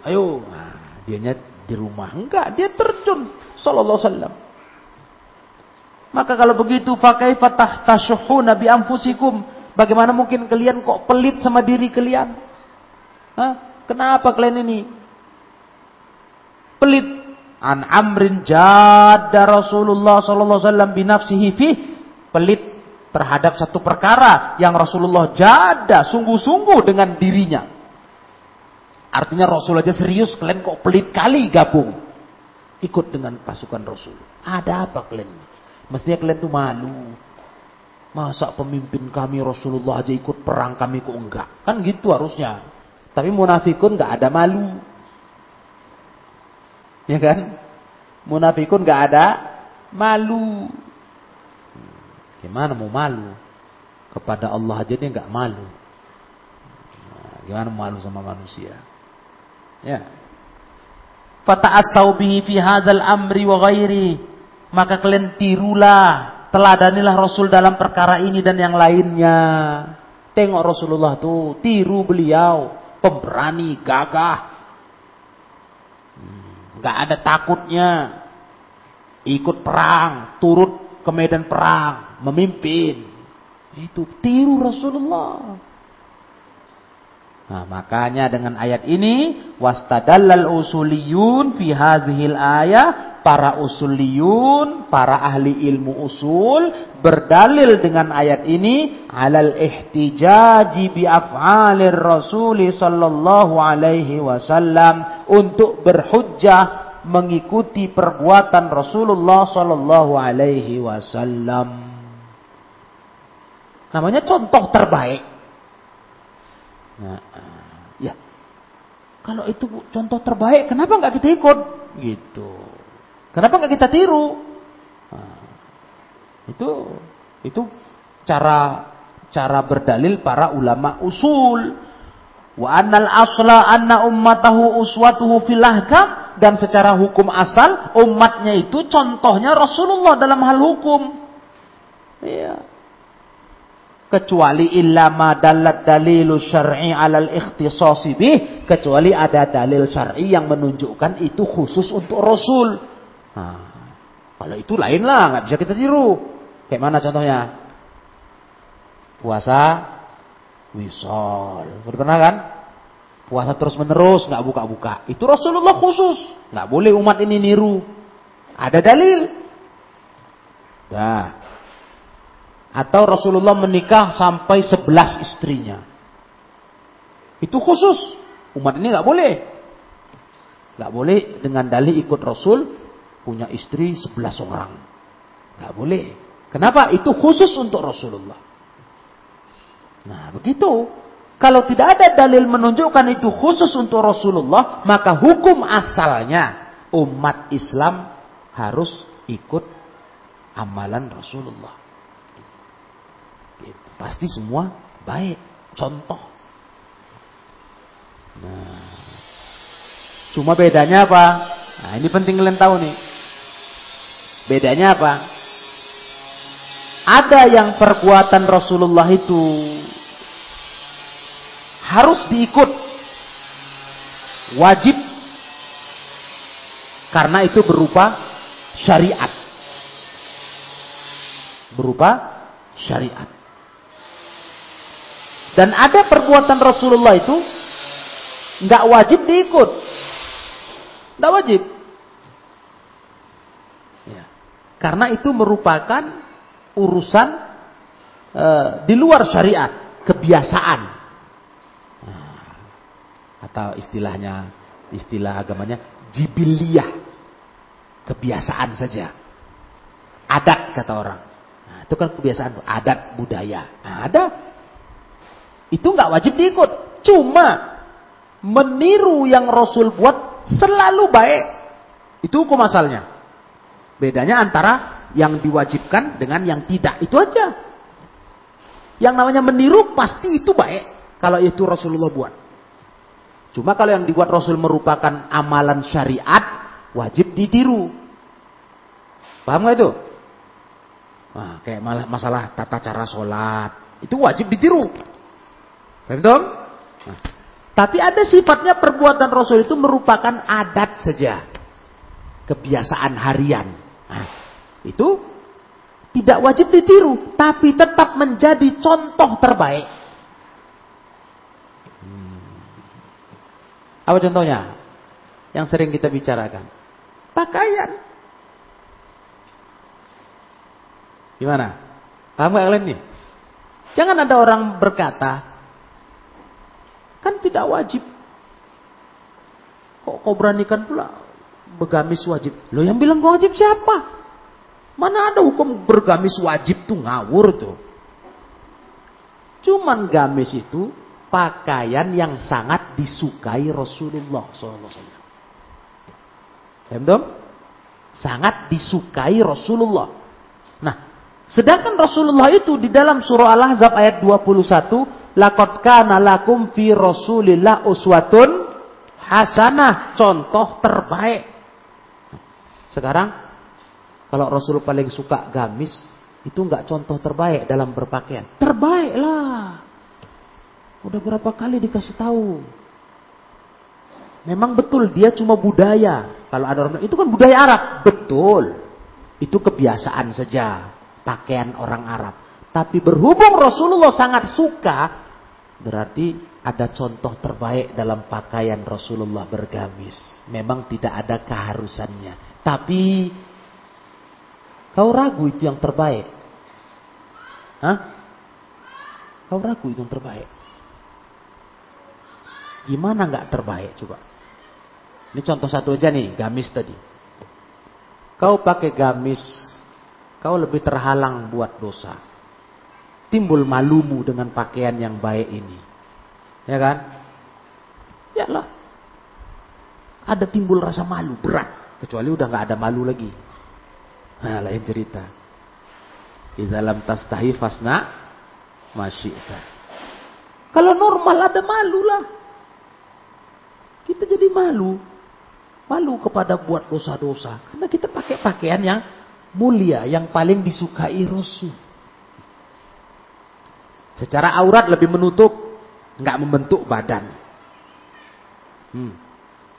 [0.05, 0.45] ayo.
[0.45, 0.68] Nah,
[1.09, 1.33] dianya
[1.65, 2.13] di rumah.
[2.13, 4.33] Enggak, dia terjun sallallahu wasallam.
[6.13, 9.45] Maka kalau begitu fakaifa tahtashuhuna bi anfusikum?
[9.73, 12.37] Bagaimana mungkin kalian kok pelit sama diri kalian?
[13.37, 13.53] Hah?
[13.89, 14.79] Kenapa kalian ini?
[16.77, 17.17] Pelit.
[17.59, 21.69] An amrin jadda Rasulullah sallallahu alaihi wasallam binafsihi fi
[22.31, 22.63] pelit
[23.11, 27.78] terhadap satu perkara yang Rasulullah jada sungguh-sungguh dengan dirinya.
[29.19, 31.91] Artinya Rasul aja serius, kalian kok pelit kali gabung.
[32.79, 34.15] Ikut dengan pasukan Rasul.
[34.47, 35.27] Ada apa kalian?
[35.91, 37.19] Mestinya kalian tuh malu.
[38.15, 41.51] Masa pemimpin kami Rasulullah aja ikut perang kami kok enggak?
[41.67, 42.63] Kan gitu harusnya.
[43.11, 44.79] Tapi munafikun enggak ada malu.
[47.11, 47.59] Ya kan?
[48.23, 49.25] Munafikun enggak ada
[49.91, 50.71] malu.
[52.39, 53.35] Gimana mau malu?
[54.15, 55.67] Kepada Allah aja dia enggak malu.
[57.51, 58.79] Gimana malu sama manusia?
[59.83, 60.01] Ya.
[61.47, 64.21] Fata'assau bihi fi hadzal amri wa ghairi.
[64.69, 69.41] Maka kalian tirulah, teladanilah Rasul dalam perkara ini dan yang lainnya.
[70.37, 74.39] Tengok Rasulullah tuh, tiru beliau, pemberani, gagah.
[76.79, 77.91] Enggak hmm, ada takutnya.
[79.25, 83.09] Ikut perang, turut ke medan perang, memimpin.
[83.73, 85.68] Itu tiru Rasulullah.
[87.49, 95.97] Nah, makanya dengan ayat ini wastadallal usuliyun fi hadhil ayah para usuliyun, para ahli ilmu
[96.05, 107.01] usul berdalil dengan ayat ini alal ihtijaji bi af'alir rasuli sallallahu alaihi wasallam untuk berhujjah
[107.09, 111.97] mengikuti perbuatan Rasulullah sallallahu alaihi wasallam.
[113.89, 115.39] Namanya contoh terbaik
[116.99, 117.23] Nah.
[119.29, 121.59] Kalau itu contoh terbaik, kenapa nggak kita ikut?
[122.01, 122.51] Gitu.
[123.37, 124.41] Kenapa nggak kita tiru?
[125.13, 125.37] Nah,
[126.49, 126.69] itu
[127.45, 127.61] itu
[128.25, 128.89] cara
[129.29, 131.77] cara berdalil para ulama usul.
[132.57, 139.53] Wa annal asla anna ummatahu uswatuhu fil ahkam dan secara hukum asal umatnya itu contohnya
[139.53, 141.01] Rasulullah dalam hal hukum.
[142.25, 142.78] Iya
[144.09, 148.37] kecuali illama dalat dalilu syar'i alal ikhtisasi bih.
[148.65, 152.81] Kecuali ada dalil syar'i yang menunjukkan itu khusus untuk rasul.
[153.37, 153.61] Nah,
[154.37, 156.19] kalau itu lain lah nggak bisa kita tiru.
[156.69, 157.39] Kayak mana contohnya?
[159.21, 159.61] Puasa
[160.77, 161.85] wisol.
[161.85, 162.35] Pernah kan?
[163.29, 165.05] Puasa terus menerus nggak buka-buka.
[165.09, 166.17] Itu Rasulullah khusus.
[166.53, 167.85] Nggak boleh umat ini niru.
[168.57, 169.21] Ada dalil.
[170.89, 171.48] Dah
[172.73, 175.81] atau Rasulullah menikah sampai sebelas istrinya.
[177.41, 178.19] Itu khusus.
[178.59, 179.33] Umat ini nggak boleh.
[180.79, 182.71] nggak boleh dengan dalih ikut Rasul
[183.27, 184.73] punya istri sebelas orang.
[185.59, 186.05] nggak boleh.
[186.49, 186.95] Kenapa?
[186.95, 188.39] Itu khusus untuk Rasulullah.
[190.09, 190.89] Nah, begitu.
[191.39, 198.11] Kalau tidak ada dalil menunjukkan itu khusus untuk Rasulullah, maka hukum asalnya umat Islam
[198.59, 199.63] harus ikut
[200.59, 201.88] amalan Rasulullah.
[203.99, 204.71] Pasti semua
[205.03, 205.37] baik.
[205.75, 206.23] Contoh.
[208.41, 208.87] Nah.
[210.33, 211.25] Cuma bedanya apa?
[211.83, 212.95] Nah, ini penting kalian tahu nih.
[214.47, 215.13] Bedanya apa?
[217.09, 219.41] ada yang perbuatan Rasulullah itu
[221.81, 222.69] harus diikut
[224.61, 224.93] wajib
[227.09, 228.13] karena itu berupa
[228.77, 229.33] syariat
[231.73, 232.11] berupa
[232.77, 233.25] syariat
[235.59, 237.35] dan ada perbuatan Rasulullah itu
[238.63, 239.71] nggak wajib diikut.
[241.19, 241.63] Nggak wajib.
[244.07, 244.25] Ya.
[244.79, 246.23] karena itu merupakan
[246.79, 247.29] urusan
[248.31, 248.47] e,
[248.87, 250.81] di luar syariat kebiasaan.
[253.43, 254.47] Atau istilahnya
[254.95, 256.87] istilah agamanya jibiliyah.
[258.07, 259.11] Kebiasaan saja.
[260.31, 261.21] Adat kata orang.
[261.67, 262.63] Nah, itu kan kebiasaan.
[262.63, 263.69] Adat budaya.
[263.83, 264.48] Nah, ada
[265.69, 267.03] itu nggak wajib diikut.
[267.05, 267.79] Cuma
[268.43, 271.45] meniru yang Rasul buat selalu baik.
[272.25, 273.07] Itu hukum asalnya.
[273.99, 274.73] Bedanya antara
[275.13, 277.03] yang diwajibkan dengan yang tidak.
[277.05, 277.55] Itu aja.
[278.99, 282.33] Yang namanya meniru pasti itu baik kalau itu Rasulullah buat.
[283.55, 286.45] Cuma kalau yang dibuat Rasul merupakan amalan syariat,
[286.95, 287.91] wajib ditiru.
[289.47, 289.91] Paham gak itu?
[291.33, 294.91] Nah, kayak masalah tata cara sholat, itu wajib ditiru.
[296.09, 296.35] Itu?
[297.05, 297.19] Nah,
[297.79, 301.47] tapi ada sifatnya perbuatan Rasul itu merupakan adat saja.
[302.49, 303.71] Kebiasaan harian.
[304.09, 304.27] Nah,
[304.83, 305.21] itu
[306.17, 309.87] tidak wajib ditiru, tapi tetap menjadi contoh terbaik.
[314.09, 314.75] Apa contohnya?
[315.53, 316.65] Yang sering kita bicarakan.
[317.37, 318.01] Pakaian.
[321.39, 321.79] Gimana?
[322.35, 322.99] Paham gak kalian nih?
[323.95, 325.48] Jangan ada orang berkata,
[327.19, 328.03] kan tidak wajib.
[330.07, 331.13] Kok kau beranikan pula
[331.77, 332.57] bergamis wajib?
[332.73, 334.19] Lo yang bilang wajib siapa?
[334.99, 337.77] Mana ada hukum bergamis wajib tuh ngawur tuh.
[339.63, 340.91] Cuman gamis itu
[341.29, 344.91] pakaian yang sangat disukai Rasulullah SAW.
[348.19, 350.09] Sangat disukai Rasulullah.
[350.83, 350.95] Nah,
[351.47, 358.69] sedangkan Rasulullah itu di dalam surah Al-Ahzab ayat 21, laqad kana lakum fi Rasulillah uswatun
[359.23, 361.43] hasanah, contoh terbaik.
[362.91, 363.29] Sekarang
[364.29, 366.05] kalau Rasul paling suka gamis,
[366.43, 368.59] itu enggak contoh terbaik dalam berpakaian.
[368.59, 369.85] Terbaiklah.
[371.07, 372.61] Udah berapa kali dikasih tahu.
[374.49, 376.49] Memang betul dia cuma budaya.
[376.49, 378.65] Kalau ada orang itu kan budaya Arab, betul.
[379.39, 380.89] Itu kebiasaan saja
[381.23, 382.35] pakaian orang Arab.
[382.73, 385.28] Tapi berhubung Rasulullah sangat suka,
[385.79, 386.35] berarti
[386.67, 390.43] ada contoh terbaik dalam pakaian Rasulullah bergamis.
[390.51, 392.63] Memang tidak ada keharusannya.
[392.67, 393.31] Tapi
[394.93, 396.27] kau ragu itu yang terbaik.
[397.79, 397.99] Hah?
[399.47, 400.49] Kau ragu itu yang terbaik.
[402.91, 404.19] Gimana nggak terbaik coba?
[405.29, 406.97] Ini contoh satu aja nih, gamis tadi.
[408.41, 409.41] Kau pakai gamis,
[410.41, 412.17] kau lebih terhalang buat dosa.
[413.29, 415.79] Timbul malumu dengan pakaian yang baik ini.
[416.65, 416.97] Ya kan?
[418.33, 418.67] Ya lah.
[420.29, 422.01] Ada timbul rasa malu, berat.
[422.05, 423.29] Kecuali udah nggak ada malu lagi.
[424.45, 425.25] Nah, lain cerita.
[426.53, 428.19] Di dalam tas tahi fasna.
[430.73, 432.23] Kalau normal ada malu lah.
[434.05, 434.97] Kita jadi malu.
[435.89, 437.61] Malu kepada buat dosa-dosa.
[437.73, 439.01] Karena kita pakai pakaian yang
[439.57, 440.05] mulia.
[440.05, 441.88] Yang paling disukai Rasul.
[444.19, 445.71] Secara aurat lebih menutup.
[446.19, 447.31] nggak membentuk badan.
[448.91, 449.15] Hmm.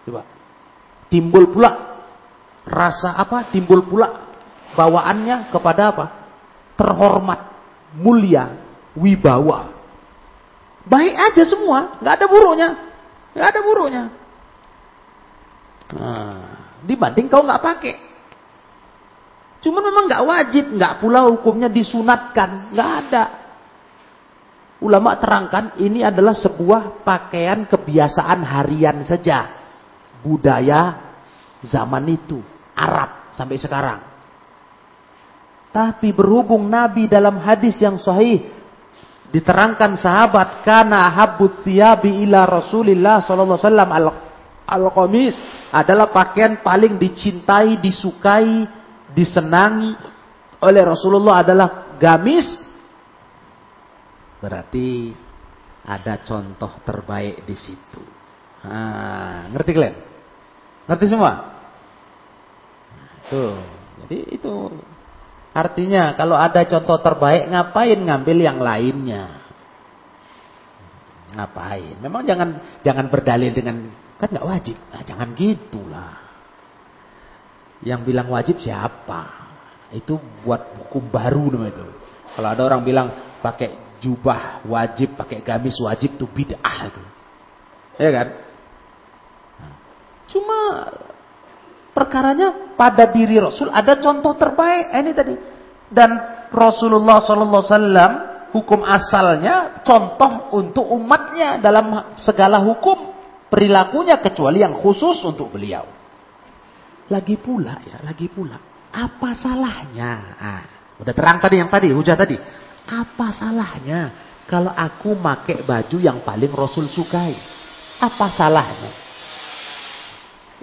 [0.07, 0.23] Coba.
[1.11, 1.99] Timbul pula.
[2.63, 3.51] Rasa apa?
[3.51, 4.07] Timbul pula.
[4.79, 6.05] Bawaannya kepada apa?
[6.79, 7.39] Terhormat.
[7.99, 8.55] Mulia.
[8.95, 9.75] Wibawa.
[10.87, 11.99] Baik aja semua.
[11.99, 12.69] nggak ada buruknya.
[13.35, 14.03] nggak ada buruknya.
[15.89, 16.39] Nah,
[16.85, 17.95] dibanding kau nggak pakai.
[19.59, 23.23] Cuman memang nggak wajib, nggak pula hukumnya disunatkan, nggak ada.
[24.79, 29.51] Ulama terangkan ini adalah sebuah pakaian kebiasaan harian saja,
[30.23, 31.11] budaya
[31.59, 32.39] zaman itu,
[32.79, 33.99] Arab sampai sekarang.
[35.69, 38.41] Tapi berhubung Nabi dalam hadis yang sahih
[39.29, 43.91] diterangkan sahabat karena habut thiyabi ila Rasulillah sallallahu alaihi wasallam
[44.65, 45.35] al-qamis
[45.69, 48.65] adalah pakaian paling dicintai, disukai,
[49.13, 49.93] disenangi
[50.59, 52.68] oleh Rasulullah adalah gamis.
[54.39, 55.11] Berarti
[55.83, 58.03] ada contoh terbaik di situ.
[58.63, 59.95] Nah, ngerti kalian?
[60.87, 61.33] Ngerti semua?
[63.29, 63.61] Tuh,
[64.03, 64.53] jadi itu
[65.49, 69.25] Artinya kalau ada contoh terbaik ngapain ngambil yang lainnya?
[71.33, 71.97] Ngapain?
[71.99, 72.49] Memang jangan
[72.85, 73.89] jangan berdalil dengan
[74.21, 74.77] kan nggak wajib.
[74.93, 76.13] Nah, jangan gitulah.
[77.81, 79.49] Yang bilang wajib siapa?
[79.89, 81.87] Itu buat hukum baru namanya itu.
[82.37, 83.07] Kalau ada orang bilang
[83.41, 87.03] pakai jubah wajib, pakai gamis wajib itu bid'ah itu.
[87.99, 88.27] Ya kan?
[90.29, 90.59] Cuma
[91.91, 94.95] perkaranya pada diri Rasul ada contoh terbaik.
[94.95, 95.35] Eh, ini tadi.
[95.89, 96.15] Dan
[96.53, 98.11] Rasulullah sallallahu wasallam
[98.53, 103.09] hukum asalnya contoh untuk umatnya dalam segala hukum
[103.49, 105.85] perilakunya kecuali yang khusus untuk beliau.
[107.09, 108.57] Lagi pula ya, lagi pula.
[108.93, 110.11] Apa salahnya?
[110.37, 110.63] Ah,
[111.01, 112.37] udah terang tadi yang tadi, hujah tadi.
[112.89, 114.09] Apa salahnya
[114.49, 117.37] kalau aku pakai baju yang paling Rasul sukai?
[118.01, 118.89] Apa salahnya?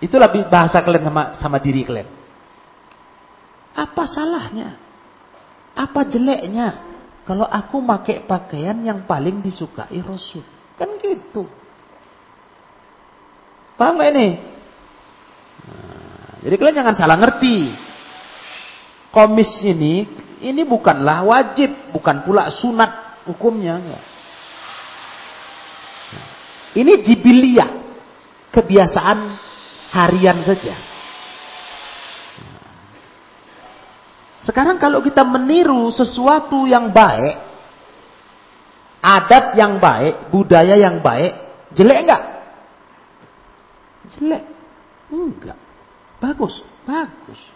[0.02, 2.10] Itulah bahasa kalian sama, sama diri kalian.
[3.78, 4.74] Apa salahnya?
[5.78, 6.82] Apa jeleknya?
[7.22, 10.42] Kalau aku pakai pakaian yang paling disukai Rasul.
[10.74, 11.46] Kan gitu.
[13.78, 14.28] Paham gak ini?
[15.66, 17.70] Nah, jadi kalian jangan salah ngerti.
[19.12, 20.08] Komis ini,
[20.46, 21.90] ini bukanlah wajib.
[21.90, 23.82] Bukan pula sunat hukumnya.
[26.76, 27.70] Ini jibiliyah.
[28.54, 29.18] Kebiasaan
[29.92, 30.74] harian saja.
[34.40, 37.36] Sekarang kalau kita meniru sesuatu yang baik,
[39.02, 41.34] adat yang baik, budaya yang baik,
[41.74, 42.22] jelek enggak?
[44.14, 44.42] Jelek.
[45.10, 45.58] Enggak.
[46.22, 47.55] Bagus, bagus.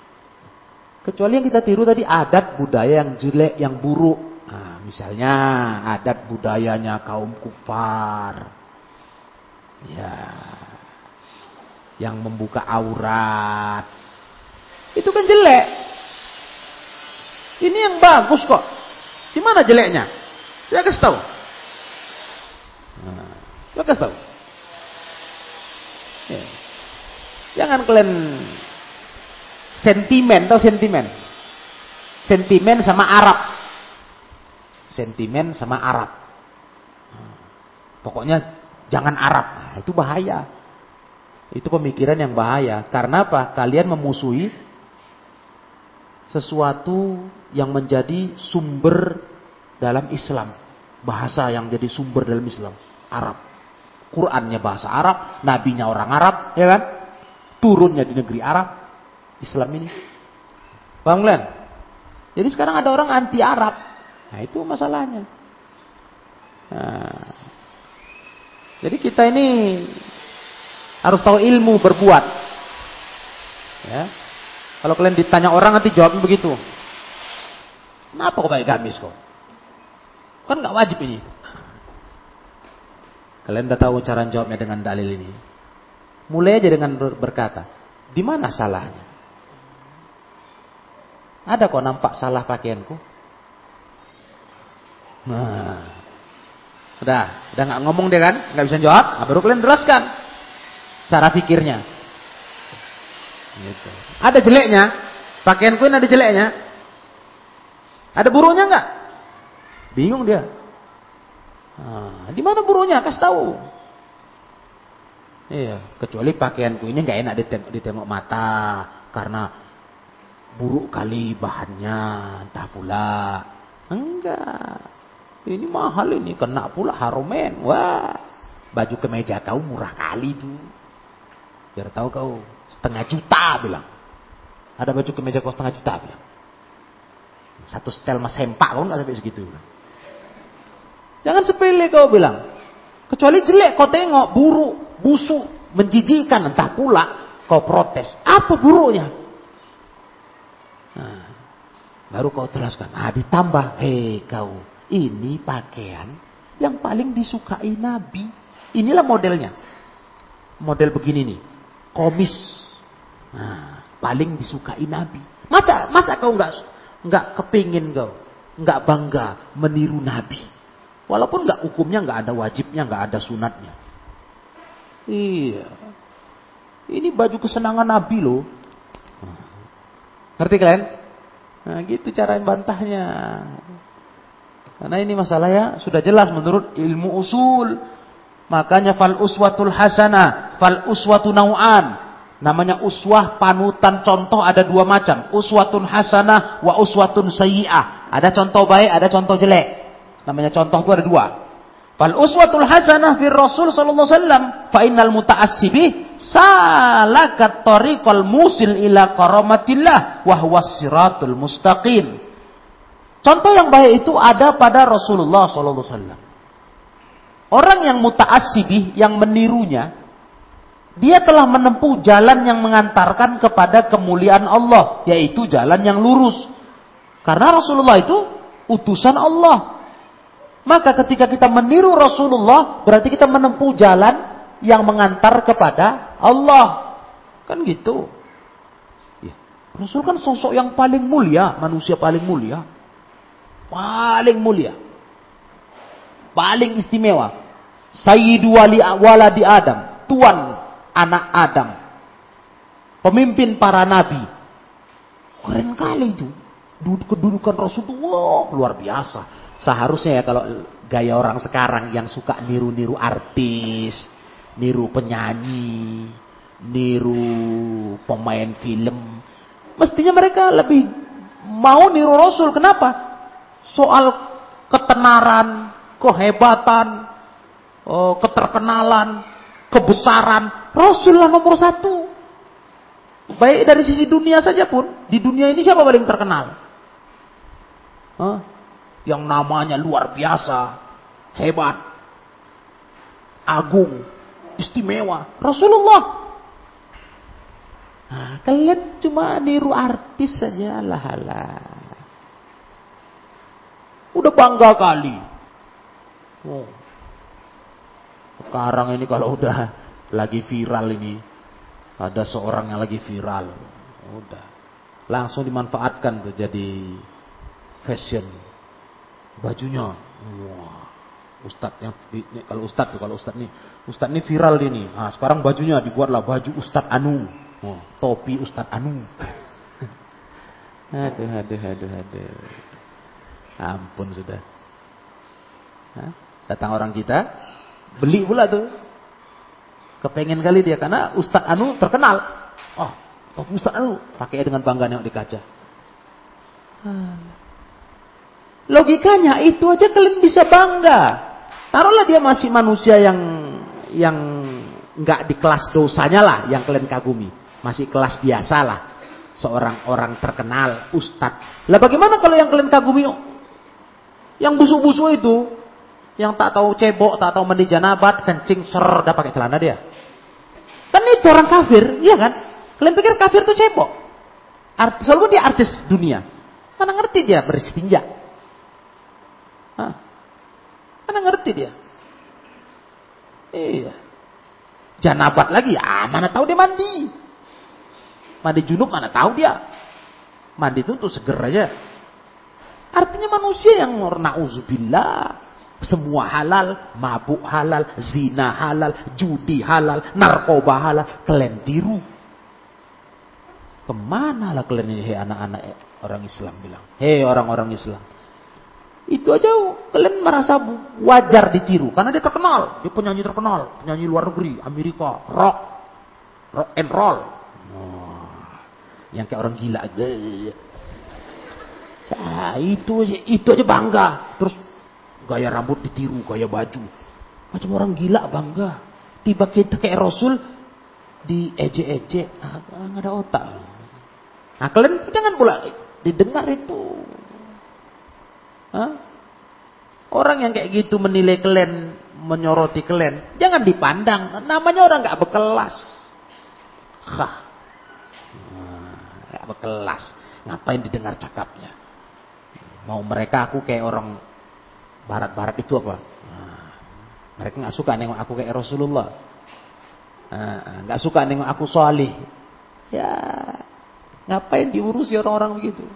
[1.01, 4.45] Kecuali yang kita tiru tadi adat budaya yang jelek, yang buruk.
[4.45, 5.33] Nah, misalnya
[5.97, 8.53] adat budayanya kaum kufar.
[9.89, 10.17] Ya,
[11.97, 13.89] yang membuka aurat.
[14.93, 15.67] Itu kan jelek.
[17.65, 18.61] Ini yang bagus kok.
[19.33, 20.05] Di mana jeleknya?
[20.69, 21.17] Saya kasih tahu.
[23.09, 23.37] Nah,
[23.73, 24.15] saya kasih tahu.
[26.31, 26.43] Ya.
[27.57, 28.11] Jangan kalian
[29.81, 31.07] sentimen atau sentimen.
[32.25, 33.39] Sentimen sama Arab.
[34.93, 36.11] Sentimen sama Arab.
[38.05, 38.61] Pokoknya
[38.93, 39.47] jangan Arab.
[39.57, 40.39] Nah, itu bahaya.
[41.51, 42.85] Itu pemikiran yang bahaya.
[42.89, 43.57] Karena apa?
[43.57, 44.53] Kalian memusuhi
[46.31, 49.21] sesuatu yang menjadi sumber
[49.81, 50.55] dalam Islam.
[51.01, 52.77] Bahasa yang jadi sumber dalam Islam.
[53.09, 53.37] Arab.
[54.13, 55.43] Qurannya bahasa Arab.
[55.43, 56.35] Nabinya orang Arab.
[56.57, 56.83] Ya kan?
[57.61, 58.80] Turunnya di negeri Arab.
[59.41, 59.89] Islam ini.
[61.01, 61.43] Paham kalian?
[62.37, 63.75] Jadi sekarang ada orang anti Arab.
[64.31, 65.27] Nah itu masalahnya.
[66.71, 67.27] Nah,
[68.81, 69.47] jadi kita ini
[71.03, 72.25] harus tahu ilmu berbuat.
[73.91, 74.07] Ya.
[74.81, 76.53] Kalau kalian ditanya orang nanti jawabnya begitu.
[78.15, 79.13] Kenapa kok pakai gamis kok?
[80.49, 81.19] Kan nggak wajib ini.
[83.45, 85.31] Kalian udah tahu cara jawabnya dengan dalil ini.
[86.31, 87.67] Mulai aja dengan berkata,
[88.15, 89.10] di mana salahnya?
[91.49, 92.95] Ada kok nampak salah pakaianku?
[95.21, 95.85] Nah,
[97.05, 97.25] udah,
[97.57, 99.21] udah nggak ngomong deh kan, nggak bisa jawab.
[99.21, 100.03] Nah, baru kalian jelaskan
[101.11, 101.83] cara pikirnya.
[103.61, 103.91] Gitu.
[104.23, 104.83] Ada jeleknya,
[105.43, 106.47] pakaian kuin ada jeleknya.
[108.15, 108.87] Ada buruknya enggak?
[109.95, 110.47] Bingung dia.
[111.81, 113.03] Nah, di mana buruknya?
[113.03, 113.45] Kasih tahu.
[115.51, 119.70] Iya, kecuali pakaianku ini enggak enak ditengok, ditengok mata karena
[120.61, 122.01] buruk kali bahannya,
[122.45, 123.41] entah pula.
[123.89, 124.85] Enggak.
[125.49, 127.65] Ini mahal ini, kena pula haromen.
[127.65, 128.13] Wah,
[128.77, 130.61] baju kemeja kau murah kali tuh.
[131.73, 132.31] Biar tahu kau
[132.69, 133.87] setengah juta bilang.
[134.77, 136.21] Ada baju kemeja kau setengah juta bilang.
[137.73, 139.49] Satu setel mas sempak kau nggak sampai segitu.
[139.49, 139.65] Bilang.
[141.25, 142.37] Jangan sepele kau bilang.
[143.09, 147.05] Kecuali jelek kau tengok buruk, busuk, menjijikan entah pula
[147.49, 148.13] kau protes.
[148.29, 149.20] Apa buruknya?
[150.97, 151.23] Nah,
[152.11, 152.91] baru kau jelaskan.
[152.91, 154.59] Ah ditambah, hei kau,
[154.91, 156.11] ini pakaian
[156.59, 158.27] yang paling disukai Nabi.
[158.75, 159.51] Inilah modelnya.
[160.61, 161.41] Model begini nih
[161.95, 162.35] komis.
[163.35, 165.23] Nah, paling disukai Nabi.
[165.51, 166.53] Masa masa kau nggak
[167.07, 168.15] nggak kepingin kau,
[168.59, 169.27] nggak bangga
[169.59, 170.39] meniru Nabi.
[171.11, 173.73] Walaupun nggak hukumnya nggak ada wajibnya, nggak ada sunatnya.
[175.11, 175.67] Iya.
[176.91, 178.43] Ini baju kesenangan Nabi loh.
[180.41, 180.83] Ngerti kalian?
[181.69, 183.05] Nah, gitu cara bantahnya.
[184.81, 187.77] Karena ini masalah ya sudah jelas menurut ilmu usul.
[188.49, 192.09] Makanya fal uswatul hasanah, fal uswatu nau'an.
[192.41, 195.29] Namanya uswah, panutan, contoh ada dua macam.
[195.29, 198.09] Uswatun hasanah wa uswatun sayyi'ah.
[198.09, 199.67] Ada contoh baik, ada contoh jelek.
[200.25, 201.25] Namanya contoh itu ada dua.
[202.01, 204.43] Fal uswatul hasanah fi Rasul sallallahu alaihi wasallam
[204.73, 212.17] fa innal muta'assibi salakat tariqal musil ila karamatillah wa huwa siratul mustaqim.
[213.21, 216.21] Contoh yang baik itu ada pada Rasulullah sallallahu alaihi wasallam.
[217.53, 220.01] Orang yang muta'assibi yang menirunya
[220.97, 226.49] dia telah menempuh jalan yang mengantarkan kepada kemuliaan Allah, yaitu jalan yang lurus.
[227.25, 228.17] Karena Rasulullah itu
[228.69, 229.80] utusan Allah.
[230.61, 234.31] Maka ketika kita meniru Rasulullah, berarti kita menempuh jalan
[234.61, 236.97] yang mengantar kepada Allah.
[237.49, 238.07] Kan gitu.
[239.25, 239.33] Ya.
[239.73, 242.61] Rasul kan sosok yang paling mulia, manusia paling mulia.
[243.73, 244.77] Paling mulia.
[246.37, 247.35] Paling istimewa.
[248.05, 250.07] Sayyidu wali waladi Adam.
[250.07, 250.55] Tuan
[250.93, 251.69] anak Adam.
[253.01, 254.21] Pemimpin para nabi.
[255.41, 256.29] Keren kali itu.
[256.81, 259.50] Kedudukan Rasul itu wow, luar biasa.
[259.61, 264.09] Seharusnya ya kalau gaya orang sekarang yang suka niru-niru artis,
[264.57, 266.09] niru penyanyi,
[266.65, 269.21] niru pemain film,
[269.77, 270.89] mestinya mereka lebih
[271.45, 272.57] mau niru Rasul.
[272.57, 272.89] Kenapa?
[273.69, 274.13] Soal
[274.73, 277.05] ketenaran, kehebatan,
[277.85, 279.21] oh, keterkenalan,
[279.69, 282.09] kebesaran, Rasul lah nomor satu.
[283.31, 286.51] Baik dari sisi dunia saja pun, di dunia ini siapa paling terkenal?
[288.19, 288.39] Huh?
[289.09, 290.61] Yang namanya luar biasa,
[291.37, 291.77] hebat,
[293.45, 294.05] agung,
[294.61, 295.41] istimewa.
[295.41, 296.03] Rasulullah.
[298.11, 301.05] Nah, kalian cuma niru artis saja lah
[304.11, 305.17] Udah bangga kali.
[306.43, 306.67] Oh.
[308.43, 309.71] Sekarang ini kalau udah
[310.11, 311.15] lagi viral ini,
[312.01, 313.53] ada seorang yang lagi viral,
[314.11, 314.45] udah
[315.11, 316.99] langsung dimanfaatkan tuh jadi
[317.83, 318.50] fashion
[319.41, 319.97] bajunya.
[320.47, 320.91] Wah.
[321.41, 321.97] Ustadz yang
[322.45, 323.49] kalau ustadz tuh kalau ustadz nih
[323.89, 324.93] ustadz ini viral ini.
[324.93, 327.25] Nah, sekarang bajunya dibuatlah baju ustadz Anu.
[327.65, 329.01] Oh, topi ustadz Anu.
[330.93, 332.33] aduh, aduh, aduh, aduh.
[333.57, 334.41] Ampun sudah.
[335.97, 336.13] Hah?
[336.45, 337.25] Datang orang kita,
[337.97, 338.69] beli pula tuh.
[340.01, 342.25] Kepengen kali dia karena Ustadz Anu terkenal.
[342.77, 342.93] Oh,
[343.37, 345.41] topi Ustadz Anu pakai dengan bangga yang di kaca.
[346.85, 347.40] Hmm.
[348.71, 351.27] Logikanya itu aja kalian bisa bangga.
[351.75, 353.19] Taruhlah dia masih manusia yang
[353.91, 354.17] yang
[354.95, 357.27] nggak di kelas dosanya lah yang kalian kagumi.
[357.67, 358.81] Masih kelas biasa lah.
[359.35, 361.67] Seorang orang terkenal, ustadz.
[361.67, 363.03] Lah bagaimana kalau yang kalian kagumi
[364.39, 365.35] yang busuk-busuk itu,
[366.15, 369.77] yang tak tahu cebok, tak tahu mandi janabat, kencing, ser, dah pakai celana dia.
[370.91, 372.33] Kan itu orang kafir, iya kan?
[372.79, 373.91] Kalian pikir kafir itu cebok?
[374.79, 376.19] Artis, walaupun dia artis dunia.
[376.81, 378.20] Mana ngerti dia beristinja.
[379.81, 379.93] Hah?
[381.09, 381.71] Mana ngerti dia?
[383.51, 383.97] Iya.
[385.01, 387.09] Janabat lagi, ah mana tahu dia mandi.
[388.45, 389.57] Mandi junub mana tahu dia.
[390.61, 391.73] Mandi itu untuk seger aja.
[392.93, 395.49] Artinya manusia yang na'udzubillah.
[395.81, 401.07] Semua halal, mabuk halal, zina halal, judi halal, narkoba halal.
[401.25, 401.97] Kalian tiru.
[403.89, 405.63] Ke mana lah kalian ini, hei anak-anak
[406.05, 406.85] orang Islam bilang.
[407.01, 408.20] Hei orang-orang Islam.
[409.09, 409.49] Itu aja
[409.91, 410.61] kalian merasa
[411.01, 415.57] wajar ditiru karena dia terkenal, dia penyanyi terkenal, penyanyi luar negeri, Amerika, rock,
[416.53, 417.19] rock and roll.
[417.75, 418.29] Oh,
[419.17, 419.81] yang kayak orang gila.
[422.11, 424.09] Nah, itu aja, itu aja bangga.
[424.39, 424.55] Terus
[425.27, 426.83] gaya rambut ditiru, gaya baju.
[427.51, 428.71] Macam orang gila bangga.
[429.27, 430.39] Tiba kita kayak Rasul
[431.21, 433.45] di eje-eje, ah, nggak ada otak.
[434.61, 435.55] Nah kalian jangan pula
[436.05, 437.00] didengar itu.
[438.71, 438.91] Hah?
[440.11, 441.95] Orang yang kayak gitu menilai kalian,
[442.27, 444.43] menyoroti kalian, jangan dipandang.
[444.43, 445.75] Namanya orang nggak berkelas.
[447.07, 447.35] Hah.
[449.31, 450.05] Nggak berkelas.
[450.47, 451.71] Ngapain didengar cakapnya?
[452.89, 454.19] Mau mereka aku kayak orang
[455.07, 456.01] barat-barat itu apa?
[456.01, 456.65] Nah,
[457.39, 459.09] mereka nggak suka nengok aku kayak Rasulullah.
[460.87, 462.11] Nggak nah, suka nengok aku solih.
[462.91, 463.15] Ya,
[464.27, 465.87] ngapain diurusi orang-orang begitu?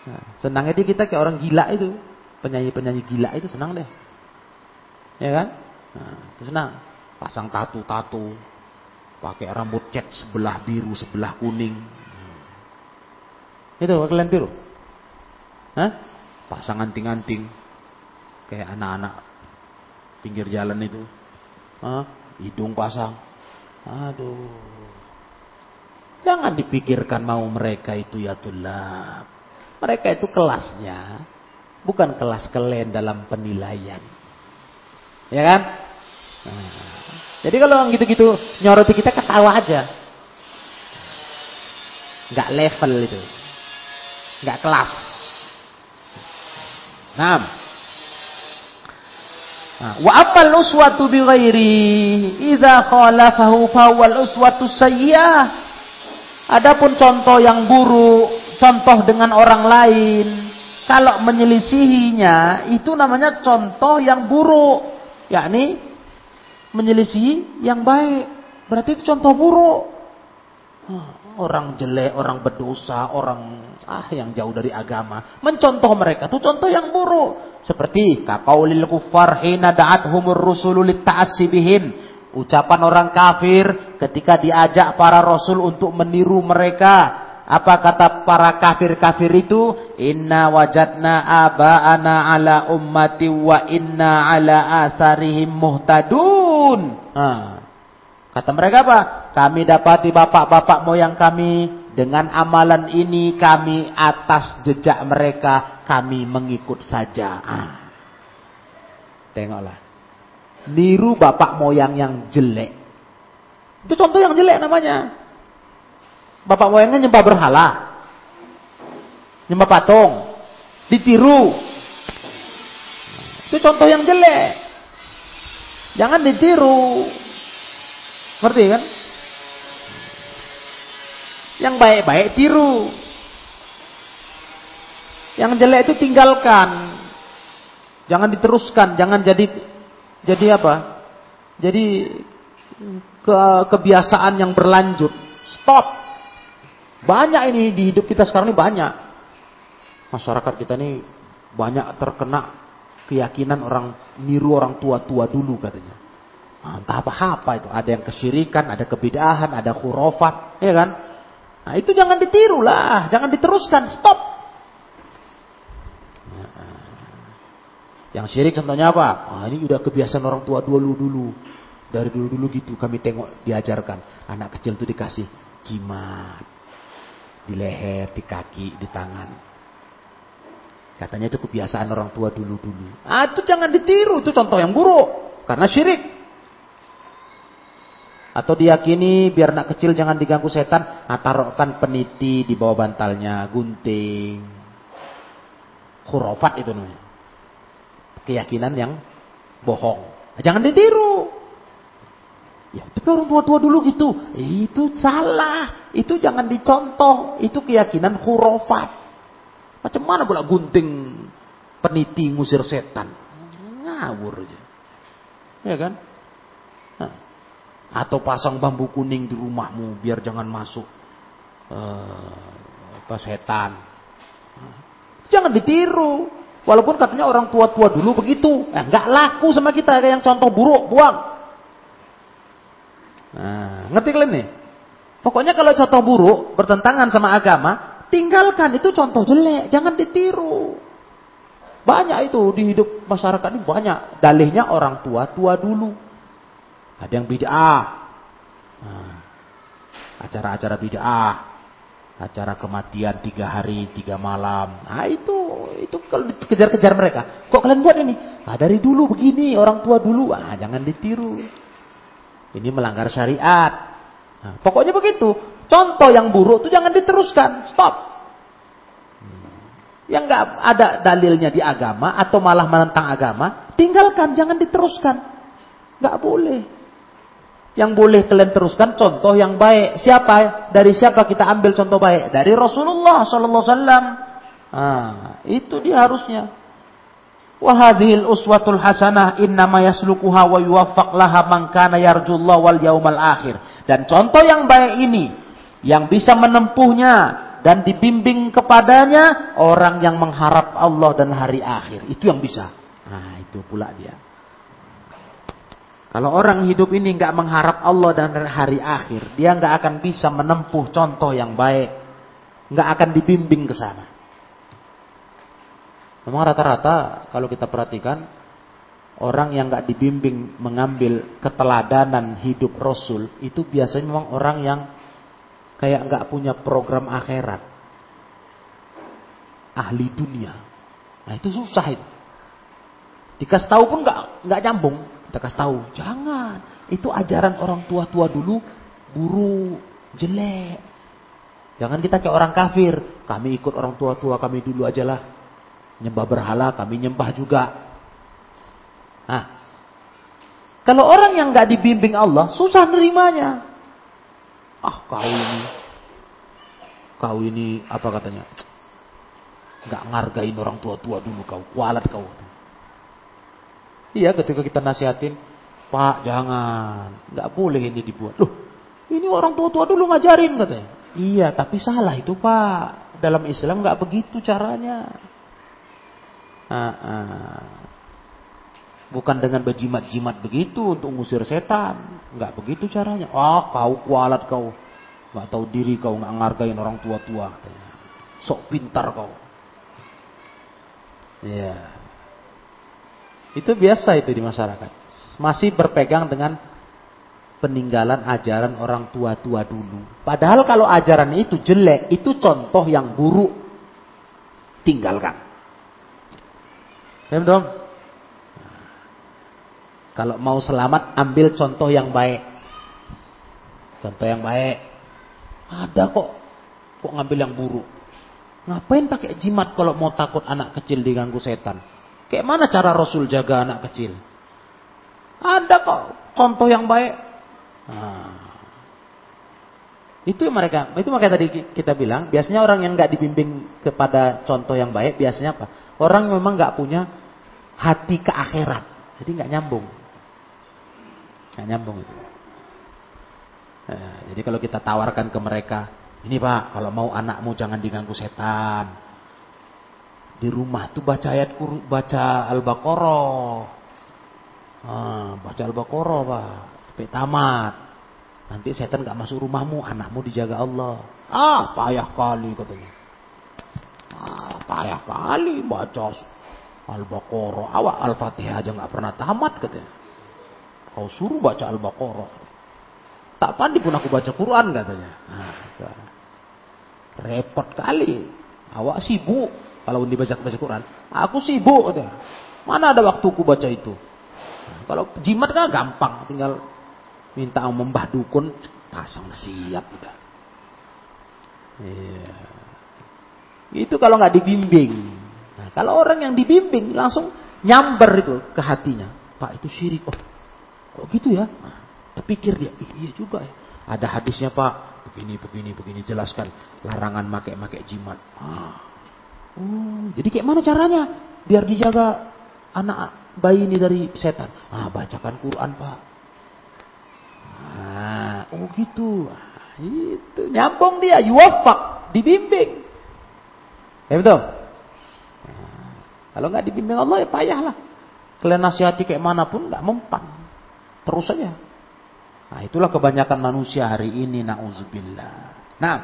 [0.00, 1.92] Nah, senangnya dia kita kayak orang gila itu.
[2.40, 3.88] Penyanyi-penyanyi gila itu senang deh.
[5.20, 5.46] Ya kan?
[5.92, 6.80] Nah, itu senang.
[7.20, 8.32] Pasang tatu-tatu.
[9.20, 11.76] Pakai rambut cat sebelah biru, sebelah kuning.
[13.76, 14.48] Itu kalian tiru?
[15.76, 15.90] Hah?
[16.48, 17.44] Pasang anting-anting.
[18.48, 19.14] Kayak anak-anak
[20.24, 21.00] pinggir jalan itu.
[21.84, 22.04] Hah?
[22.40, 23.16] Hidung pasang.
[23.84, 24.48] Aduh.
[26.20, 29.29] Jangan dipikirkan mau mereka itu ya tulab.
[29.80, 31.24] Mereka itu kelasnya
[31.84, 34.00] bukan kelas kalian dalam penilaian.
[35.32, 35.60] Ya kan?
[36.44, 37.10] Nah,
[37.40, 39.88] jadi kalau yang gitu-gitu nyoroti kita ketawa aja.
[42.30, 43.20] Enggak level itu.
[44.44, 44.92] Enggak kelas.
[47.16, 47.40] Nah.
[49.80, 51.72] Wa ammal uswatu bi ghairi
[52.52, 53.88] idza khalafahu fa
[54.20, 55.72] uswatu sayyi'ah.
[56.50, 60.26] Adapun contoh yang buruk, contoh dengan orang lain,
[60.84, 64.84] kalau menyelisihinya itu namanya contoh yang buruk,
[65.32, 65.80] yakni
[66.76, 68.26] menyelisihi yang baik.
[68.70, 69.80] Berarti itu contoh buruk.
[71.40, 76.90] Orang jelek, orang berdosa, orang ah yang jauh dari agama, mencontoh mereka itu contoh yang
[76.92, 77.62] buruk.
[77.64, 81.06] Seperti kaqaulil kuffar hina da'athumur rusulu lit
[81.48, 87.29] bihim Ucapan orang kafir ketika diajak para rasul untuk meniru mereka.
[87.50, 89.74] Apa kata para kafir-kafir itu?
[89.98, 97.10] Inna wajadna aba'ana ala ummati wa inna ala asarihim muhtadun.
[97.10, 97.58] Nah,
[98.30, 98.98] kata mereka apa?
[99.34, 107.42] Kami dapati bapak-bapak moyang kami dengan amalan ini kami atas jejak mereka kami mengikut saja.
[107.42, 107.70] Ah.
[109.34, 109.90] Tengoklah
[110.68, 112.76] niru bapak moyang yang jelek.
[113.86, 115.19] Itu contoh yang jelek namanya.
[116.50, 117.66] Bapak moyangnya nyembah berhala.
[119.46, 120.34] Nyembah patung.
[120.90, 121.54] Ditiru.
[123.46, 124.58] Itu contoh yang jelek.
[125.94, 127.06] Jangan ditiru.
[128.42, 128.82] Ngerti kan?
[131.62, 132.90] Yang baik-baik tiru.
[135.38, 136.98] Yang jelek itu tinggalkan.
[138.10, 139.46] Jangan diteruskan, jangan jadi
[140.26, 140.98] jadi apa?
[141.62, 142.10] Jadi
[143.22, 143.38] ke
[143.70, 145.14] kebiasaan yang berlanjut.
[145.46, 145.99] Stop.
[147.00, 148.92] Banyak ini di hidup kita sekarang ini banyak.
[150.10, 151.00] Masyarakat kita ini
[151.54, 152.40] banyak terkena
[153.08, 153.86] keyakinan orang
[154.22, 155.96] niru orang tua-tua dulu katanya.
[156.60, 157.68] Nah, entah apa-apa itu.
[157.72, 160.88] Ada yang kesyirikan, ada kebidahan, ada khurafat, ya kan?
[161.64, 164.30] Nah, itu jangan ditiru lah, jangan diteruskan, stop.
[168.10, 169.08] Yang syirik contohnya apa?
[169.30, 171.30] Ah, ini udah kebiasaan orang tua dulu dulu.
[171.90, 174.26] Dari dulu dulu gitu kami tengok diajarkan.
[174.26, 175.26] Anak kecil itu dikasih
[175.62, 176.59] jimat.
[177.44, 179.30] Di leher, di kaki, di tangan.
[181.00, 182.88] Katanya itu kebiasaan orang tua dulu dulu.
[183.08, 185.42] Ah itu jangan ditiru, itu contoh yang buruk.
[185.48, 186.00] Karena syirik.
[188.30, 191.18] Atau diyakini biar anak kecil jangan diganggu setan, nah,
[191.82, 194.38] peniti di bawah bantalnya, gunting.
[196.06, 197.10] Khurafat itu namanya
[198.24, 198.92] keyakinan yang
[199.66, 200.06] bohong.
[200.40, 201.39] Jangan ditiru.
[202.70, 204.08] Ya, tapi orang tua-tua dulu gitu.
[204.38, 205.90] Itu salah.
[205.90, 207.42] Itu jangan dicontoh.
[207.42, 208.88] Itu keyakinan hurufat.
[209.82, 211.18] Macam mana pula gunting
[211.82, 213.10] peniti ngusir setan?
[213.82, 214.60] Ngawur aja.
[215.66, 215.92] Ya kan?
[217.02, 217.12] Nah.
[217.90, 220.86] Atau pasang bambu kuning di rumahmu biar jangan masuk
[221.74, 222.38] uh,
[223.02, 223.70] apa setan.
[224.62, 224.76] Nah.
[225.26, 226.30] Jangan ditiru.
[226.60, 228.68] Walaupun katanya orang tua-tua dulu begitu.
[228.70, 231.29] Eh, nggak laku sama kita yang contoh buruk, buang.
[233.36, 234.46] Nah, ngerti kalian nih?
[235.20, 240.80] Pokoknya kalau contoh buruk bertentangan sama agama, tinggalkan itu contoh jelek, jangan ditiru.
[241.84, 245.92] Banyak itu di hidup masyarakat ini banyak dalihnya orang tua tua dulu.
[247.00, 247.82] Ada yang bid'ah.
[248.80, 249.14] Nah,
[250.20, 251.50] acara-acara bid'ah
[252.20, 255.32] acara kematian tiga hari tiga malam nah itu
[255.80, 260.36] itu kalau dikejar-kejar mereka kok kalian buat ini ah dari dulu begini orang tua dulu
[260.36, 261.40] ah jangan ditiru
[262.56, 263.72] ini melanggar syariat
[264.42, 265.34] nah, pokoknya begitu
[265.66, 267.94] contoh yang buruk itu jangan diteruskan stop
[269.22, 269.42] hmm.
[270.10, 275.16] yang nggak ada dalilnya di agama atau malah menentang agama tinggalkan jangan diteruskan
[276.00, 276.80] nggak boleh
[277.78, 280.02] yang boleh kalian teruskan contoh yang baik.
[280.02, 280.68] Siapa?
[280.74, 282.34] Dari siapa kita ambil contoh baik?
[282.34, 284.04] Dari Rasulullah sallallahu alaihi wasallam.
[284.70, 286.50] Ah, itu dia harusnya.
[287.60, 293.84] Wa hadhil uswatul hasanah innama yaslukuha wa yuwaffaq laha man kana yarjullah wal yaumal akhir.
[293.84, 295.28] Dan contoh yang baik ini
[295.84, 297.12] yang bisa menempuhnya
[297.60, 302.08] dan dibimbing kepadanya orang yang mengharap Allah dan hari akhir.
[302.08, 302.72] Itu yang bisa.
[303.12, 304.16] Nah, itu pula dia.
[306.10, 310.90] Kalau orang hidup ini nggak mengharap Allah dan hari akhir, dia nggak akan bisa menempuh
[310.90, 311.86] contoh yang baik,
[312.66, 314.09] nggak akan dibimbing ke sana.
[316.30, 318.22] Memang rata-rata kalau kita perhatikan
[319.18, 324.80] orang yang nggak dibimbing mengambil keteladanan hidup Rasul itu biasanya memang orang yang
[325.80, 327.64] Kayak nggak punya program akhirat.
[329.72, 330.52] Ahli dunia.
[331.24, 332.06] Nah itu susah itu.
[333.40, 335.00] Dikasih tahu pun nggak nggak nyambung.
[335.32, 336.60] Kita kasih tahu, jangan.
[336.92, 338.60] Itu ajaran orang tua-tua dulu
[339.16, 339.80] buruk,
[340.20, 340.84] jelek.
[341.80, 343.24] Jangan kita kayak orang kafir.
[343.24, 345.39] Kami ikut orang tua-tua kami dulu aja lah.
[346.00, 347.62] Nyembah berhala, kami nyembah juga.
[349.28, 349.44] Nah,
[350.82, 353.68] kalau orang yang nggak dibimbing Allah, susah nerimanya.
[354.80, 355.60] Ah, kau ini,
[357.20, 358.48] kau ini apa katanya?
[359.84, 362.24] Nggak ngargain orang tua-tua dulu kau, kualat kau.
[364.16, 365.36] Iya, ketika kita nasihatin,
[365.92, 368.40] Pak jangan, nggak boleh ini dibuat.
[368.40, 368.50] Loh,
[369.12, 370.88] ini orang tua-tua dulu ngajarin katanya.
[371.18, 373.18] Iya, tapi salah itu Pak.
[373.20, 375.10] Dalam Islam nggak begitu caranya.
[379.10, 382.22] Bukan dengan berjimat-jimat begitu untuk ngusir setan.
[382.30, 383.26] Nggak begitu caranya.
[383.34, 384.70] Ah, kau kualat kau.
[385.34, 387.50] Nggak tahu diri kau nggak ngargain orang tua-tua.
[388.38, 389.34] Sok pintar kau.
[391.42, 391.90] Iya.
[393.58, 394.90] Itu biasa itu di masyarakat.
[395.42, 396.54] Masih berpegang dengan
[397.58, 400.22] peninggalan ajaran orang tua-tua dulu.
[400.22, 403.50] Padahal kalau ajaran itu jelek, itu contoh yang buruk.
[404.86, 405.49] Tinggalkan.
[407.30, 407.64] Paham dong?
[410.18, 412.42] Kalau mau selamat, ambil contoh yang baik.
[414.02, 414.82] Contoh yang baik.
[415.70, 416.28] Ada kok.
[417.00, 417.86] Kok ngambil yang buruk?
[418.66, 421.78] Ngapain pakai jimat kalau mau takut anak kecil diganggu setan?
[422.26, 424.12] Kayak mana cara Rasul jaga anak kecil?
[425.40, 426.00] Ada kok
[426.34, 427.14] contoh yang baik.
[427.88, 428.50] Nah.
[430.28, 434.92] Itu mereka, itu makanya tadi kita bilang, biasanya orang yang nggak dibimbing kepada contoh yang
[434.92, 435.96] baik, biasanya apa?
[435.96, 437.19] Orang memang nggak punya
[437.80, 438.84] hati ke akhirat,
[439.24, 439.86] jadi nggak nyambung,
[441.56, 442.14] nggak nyambung itu.
[443.90, 445.80] Nah, jadi kalau kita tawarkan ke mereka,
[446.28, 448.92] ini pak, kalau mau anakmu jangan diganggu setan.
[450.40, 451.56] Di rumah tuh baca ayat
[451.88, 453.56] baca Al-Baqarah.
[454.84, 456.44] Ah, baca Al-Baqarah pak,
[456.92, 457.74] sampai tamat.
[458.50, 461.00] Nanti setan gak masuk rumahmu, anakmu dijaga Allah.
[461.32, 462.90] Ah, payah kali katanya.
[464.12, 466.12] Ah, payah kali baca
[466.90, 467.70] Al-Baqarah.
[467.70, 469.90] Awak Al-Fatihah aja gak pernah tamat katanya.
[470.90, 472.30] Kau suruh baca Al-Baqarah.
[473.40, 475.10] Tak pandai pun aku baca Quran katanya.
[475.30, 475.54] Nah,
[477.20, 478.26] Repot kali.
[478.74, 479.50] Awak sibuk
[479.86, 480.82] kalau dibaca baca Quran.
[481.10, 482.14] Aku sibuk katanya.
[482.68, 483.94] Mana ada waktuku baca itu?
[483.94, 486.60] Nah, kalau jimat kan gampang, tinggal
[487.34, 488.52] minta membah dukun
[488.90, 490.14] pasang siap udah.
[491.80, 492.34] Iya.
[493.86, 495.19] Itu kalau nggak dibimbing.
[495.70, 497.30] Kalau orang yang dibimbing langsung
[497.62, 499.08] nyamber itu ke hatinya.
[499.40, 500.04] Pak itu syirik.
[500.04, 500.16] Oh,
[501.00, 501.48] kok gitu ya?
[501.48, 501.80] Nah,
[502.18, 503.52] terpikir dia, iya juga ya.
[503.88, 506.52] Ada hadisnya Pak, begini, begini, begini, jelaskan
[506.84, 508.20] larangan make-make jimat.
[508.36, 508.86] Ah.
[509.58, 511.02] Oh, jadi kayak mana caranya
[511.42, 512.30] biar dijaga
[512.70, 514.52] anak bayi ini dari setan?
[514.70, 515.98] Ah, bacakan Quran pak.
[517.60, 519.26] Ah, oh gitu.
[519.32, 522.84] Ah, itu nyambung dia, yuwafak, dibimbing.
[524.10, 524.59] Ya betul.
[526.30, 527.74] Kalau nggak dibimbing Allah ya payahlah.
[528.40, 530.24] Kalian nasihati kayak mana pun nggak mempan.
[531.04, 531.50] Terus saja.
[532.50, 535.34] Nah, itulah kebanyakan manusia hari ini nauzubillah.
[535.78, 535.96] Nah,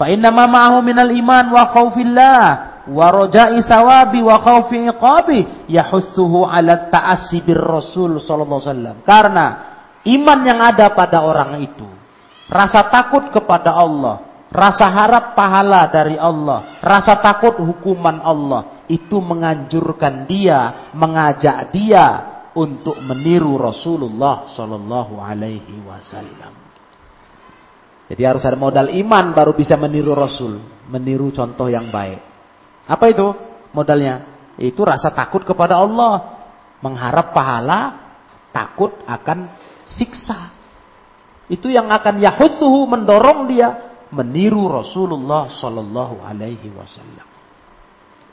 [0.00, 2.40] fa inna ma ma'ahu minal iman wa khaufillah
[2.88, 8.96] wa raja'i thawabi wa khaufi iqabi yahussuhu 'ala ta'assi bir Rasul sallallahu wasallam.
[9.04, 9.46] Karena
[10.08, 11.88] iman yang ada pada orang itu,
[12.48, 20.24] rasa takut kepada Allah, rasa harap pahala dari Allah, rasa takut hukuman Allah, itu menganjurkan
[20.24, 22.06] dia, mengajak dia
[22.56, 26.52] untuk meniru Rasulullah Sallallahu Alaihi Wasallam.
[28.08, 30.56] Jadi harus ada modal iman baru bisa meniru Rasul,
[30.88, 32.24] meniru contoh yang baik.
[32.88, 33.36] Apa itu
[33.76, 34.40] modalnya?
[34.56, 36.40] Itu rasa takut kepada Allah,
[36.80, 37.80] mengharap pahala,
[38.48, 39.52] takut akan
[39.84, 40.56] siksa.
[41.52, 47.28] Itu yang akan yahutsuhu mendorong dia meniru Rasulullah Sallallahu Alaihi Wasallam.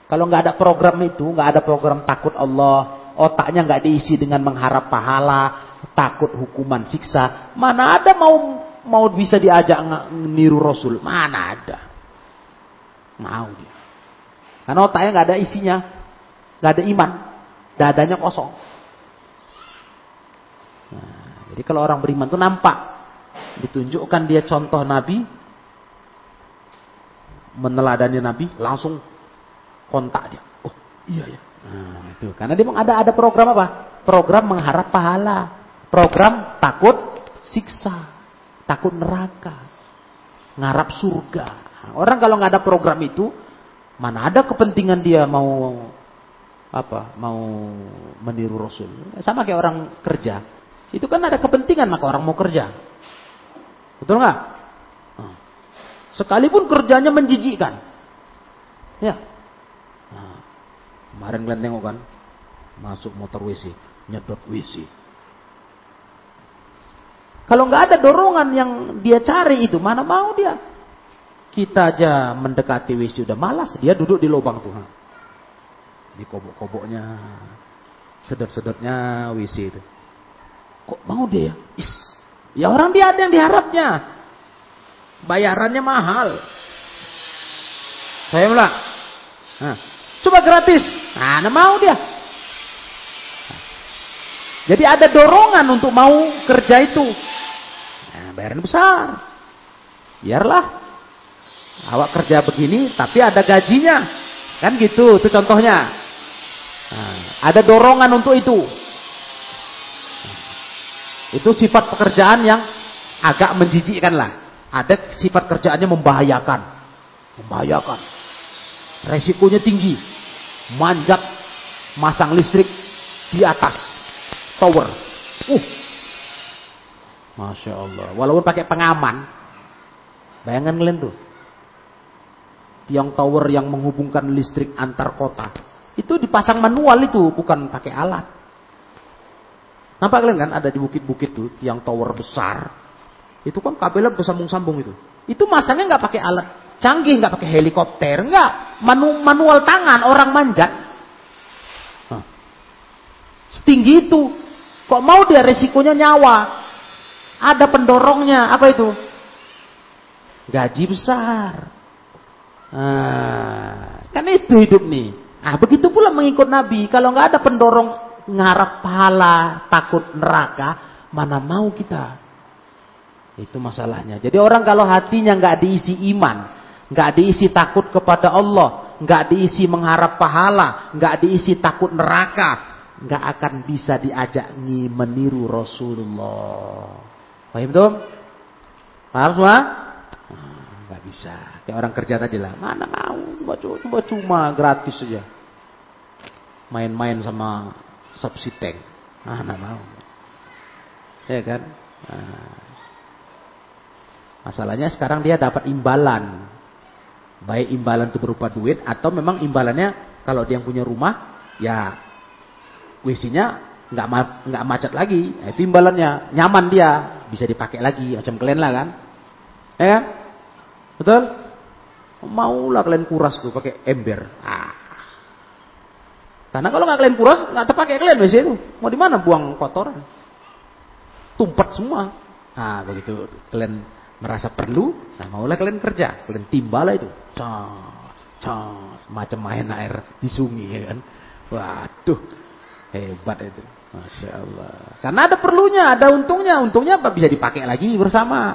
[0.05, 4.87] Kalau nggak ada program itu, nggak ada program takut Allah, otaknya nggak diisi dengan mengharap
[4.87, 9.81] pahala, takut hukuman siksa, mana ada mau mau bisa diajak
[10.13, 11.01] niru Rasul?
[11.01, 11.77] Mana ada?
[13.17, 13.73] Mau dia.
[14.69, 15.77] Karena otaknya nggak ada isinya,
[16.61, 17.11] nggak ada iman,
[17.73, 18.49] dadanya kosong.
[20.93, 22.77] Nah, jadi kalau orang beriman itu nampak,
[23.65, 25.25] ditunjukkan dia contoh Nabi,
[27.55, 28.99] meneladani Nabi, langsung
[29.89, 30.41] kontak dia.
[30.63, 30.73] Oh
[31.07, 32.29] iya ya, Nah, itu.
[32.37, 33.65] Karena dia ada ada program apa?
[34.05, 35.39] Program mengharap pahala.
[35.89, 36.93] Program takut
[37.41, 38.13] siksa.
[38.69, 39.65] Takut neraka.
[40.55, 41.47] ngarap surga.
[41.99, 43.27] Orang kalau nggak ada program itu,
[43.99, 45.75] mana ada kepentingan dia mau
[46.71, 47.11] apa?
[47.19, 47.39] Mau
[48.23, 48.87] meniru Rasul.
[49.19, 50.39] Sama kayak orang kerja.
[50.95, 52.71] Itu kan ada kepentingan maka orang mau kerja.
[53.99, 54.54] Betul nggak?
[56.15, 57.75] Sekalipun kerjanya menjijikkan.
[59.03, 59.19] Ya.
[60.15, 60.39] Nah,
[61.11, 61.97] kemarin kalian tengok kan,
[62.79, 63.75] masuk motor WC,
[64.07, 64.87] nyedot WC.
[67.45, 68.71] Kalau nggak ada dorongan yang
[69.03, 70.55] dia cari itu, mana mau dia?
[71.51, 74.71] Kita aja mendekati WC udah malas, dia duduk di lubang tuh.
[76.15, 77.03] Di kobok-koboknya,
[78.23, 79.81] sedot-sedotnya WC itu.
[80.87, 81.51] Kok mau dia?
[81.75, 81.91] Is,
[82.55, 84.14] ya orang dia ada yang diharapnya.
[85.23, 86.29] Bayarannya mahal.
[88.35, 89.77] Saya nah,
[90.19, 90.83] coba gratis.
[91.15, 91.95] Nah, mau dia.
[94.65, 97.05] Jadi ada dorongan untuk mau kerja itu.
[98.11, 99.23] Nah, bayaran besar.
[100.25, 100.83] Biarlah.
[101.85, 103.97] Awak kerja begini tapi ada gajinya.
[104.59, 105.93] Kan gitu, itu contohnya.
[106.89, 108.57] Nah, ada dorongan untuk itu.
[111.35, 112.61] Itu sifat pekerjaan yang
[113.21, 114.44] agak menjijikkan lah.
[114.75, 116.61] Ada sifat kerjaannya membahayakan.
[117.39, 117.99] Membahayakan.
[119.07, 119.95] Resikonya tinggi.
[120.75, 121.21] Manjat,
[121.95, 122.67] masang listrik
[123.31, 123.79] di atas
[124.59, 124.91] tower.
[125.47, 125.63] Uh,
[127.39, 128.07] Masya Allah.
[128.19, 129.23] Walaupun pakai pengaman.
[130.43, 131.15] Bayangan kalian tuh.
[132.91, 135.49] Tiang tower yang menghubungkan listrik antar kota.
[135.95, 138.25] Itu dipasang manual itu, bukan pakai alat.
[140.03, 142.84] Nampak kalian kan ada di bukit-bukit tuh, tiang tower besar.
[143.45, 144.93] Itu kan kabelnya bersambung-sambung itu.
[145.29, 146.47] Itu masangnya nggak pakai alat
[146.79, 148.81] canggih, nggak pakai helikopter, nggak.
[148.83, 150.71] Manu manual tangan, orang manjat.
[152.11, 152.23] Nah.
[153.51, 154.21] Setinggi itu.
[154.85, 156.35] Kok mau dia resikonya nyawa?
[157.41, 158.53] Ada pendorongnya.
[158.53, 158.87] Apa itu?
[160.45, 161.73] Gaji besar.
[162.69, 165.09] Nah, kan itu hidup nih.
[165.41, 166.85] Ah, begitu pula mengikut Nabi.
[166.85, 167.89] Kalau nggak ada pendorong
[168.29, 170.69] ngarap pahala, takut neraka,
[171.09, 172.24] mana mau kita?
[173.35, 174.23] Itu masalahnya.
[174.23, 176.47] Jadi orang kalau hatinya nggak diisi iman,
[176.87, 182.51] nggak diisi takut kepada Allah, nggak diisi mengharap pahala, nggak diisi takut neraka,
[183.03, 184.55] nggak akan bisa diajak
[184.87, 186.95] meniru Rasulullah.
[187.51, 187.91] Paham tuh?
[189.11, 189.57] Paham semua?
[190.27, 191.35] Nah, gak bisa.
[191.63, 192.51] Kayak orang kerja tadi lah.
[192.59, 193.19] Mana mau?
[193.79, 195.23] Cuma cuma gratis saja.
[196.67, 197.71] Main-main sama
[198.19, 198.75] subsiteng.
[199.23, 199.79] Mana mau?
[201.31, 201.63] Ya kan?
[202.11, 202.64] Nah.
[204.45, 206.45] Masalahnya sekarang dia dapat imbalan.
[207.41, 211.97] Baik imbalan itu berupa duit atau memang imbalannya kalau dia yang punya rumah ya
[213.01, 213.45] WC-nya
[213.89, 214.07] nggak
[214.49, 215.33] nggak macet lagi.
[215.33, 216.89] Nah, itu imbalannya, nyaman dia.
[217.29, 218.87] Bisa dipakai lagi macam kalian lah kan.
[219.81, 220.03] Ya kan?
[221.01, 221.21] Betul?
[222.25, 224.25] Maulah kalian kuras tuh pakai ember.
[224.41, 224.73] Ah.
[226.55, 228.53] karena kalau nggak kalian kuras nggak terpakai kalian biasanya itu.
[228.79, 229.99] Mau di mana buang kotoran?
[231.35, 232.15] Tumpet semua.
[232.55, 233.27] Nah begitu.
[233.51, 233.83] Kalian
[234.21, 240.29] merasa perlu nah maulah kalian kerja kalian timbal itu cas cas macam main air di
[240.31, 240.99] sungai ya kan
[241.51, 242.19] waduh
[242.95, 243.63] hebat itu
[243.95, 244.75] Masya Allah.
[244.99, 246.59] Karena ada perlunya, ada untungnya.
[246.59, 247.15] Untungnya apa?
[247.15, 248.51] Bisa dipakai lagi bersama.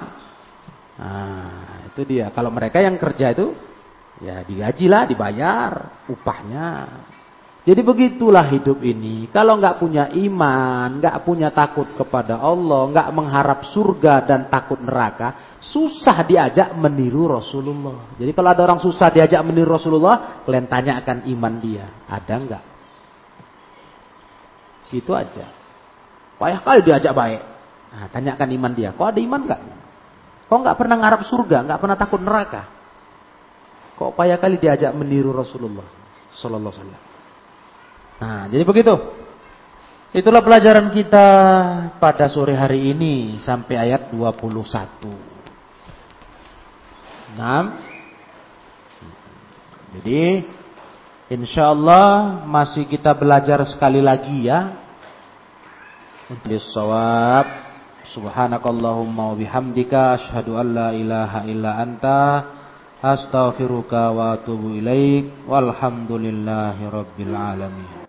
[1.01, 2.29] Nah, itu dia.
[2.29, 3.57] Kalau mereka yang kerja itu,
[4.21, 6.67] ya digaji lah, dibayar upahnya.
[7.61, 9.29] Jadi begitulah hidup ini.
[9.29, 15.61] Kalau nggak punya iman, nggak punya takut kepada Allah, nggak mengharap surga dan takut neraka,
[15.61, 18.17] susah diajak meniru Rasulullah.
[18.17, 22.65] Jadi kalau ada orang susah diajak meniru Rasulullah, kalian tanyakan iman dia, ada nggak?
[24.89, 25.47] Gitu aja.
[26.41, 27.41] Payah kali diajak baik.
[27.93, 28.97] Nah, tanyakan iman dia.
[28.97, 29.61] Kok ada iman gak?
[30.49, 31.59] Kok nggak pernah ngarap surga?
[31.69, 32.63] nggak pernah takut neraka?
[34.01, 35.85] Kok payah kali diajak meniru Rasulullah
[36.33, 37.10] Sallallahu Alaihi Wasallam.
[38.21, 38.95] Nah, jadi begitu.
[40.11, 41.27] Itulah pelajaran kita
[41.97, 45.09] pada sore hari ini sampai ayat 21.
[47.39, 47.63] Nah,
[49.95, 50.45] jadi
[51.31, 54.75] Insya Allah masih kita belajar sekali lagi ya.
[56.27, 57.47] Untuk sawab.
[58.11, 62.23] Subhanakallahumma wa bihamdika asyhadu an la ilaha illa anta
[62.99, 67.91] astaghfiruka wa atubu ilaik walhamdulillahi rabbil alamin.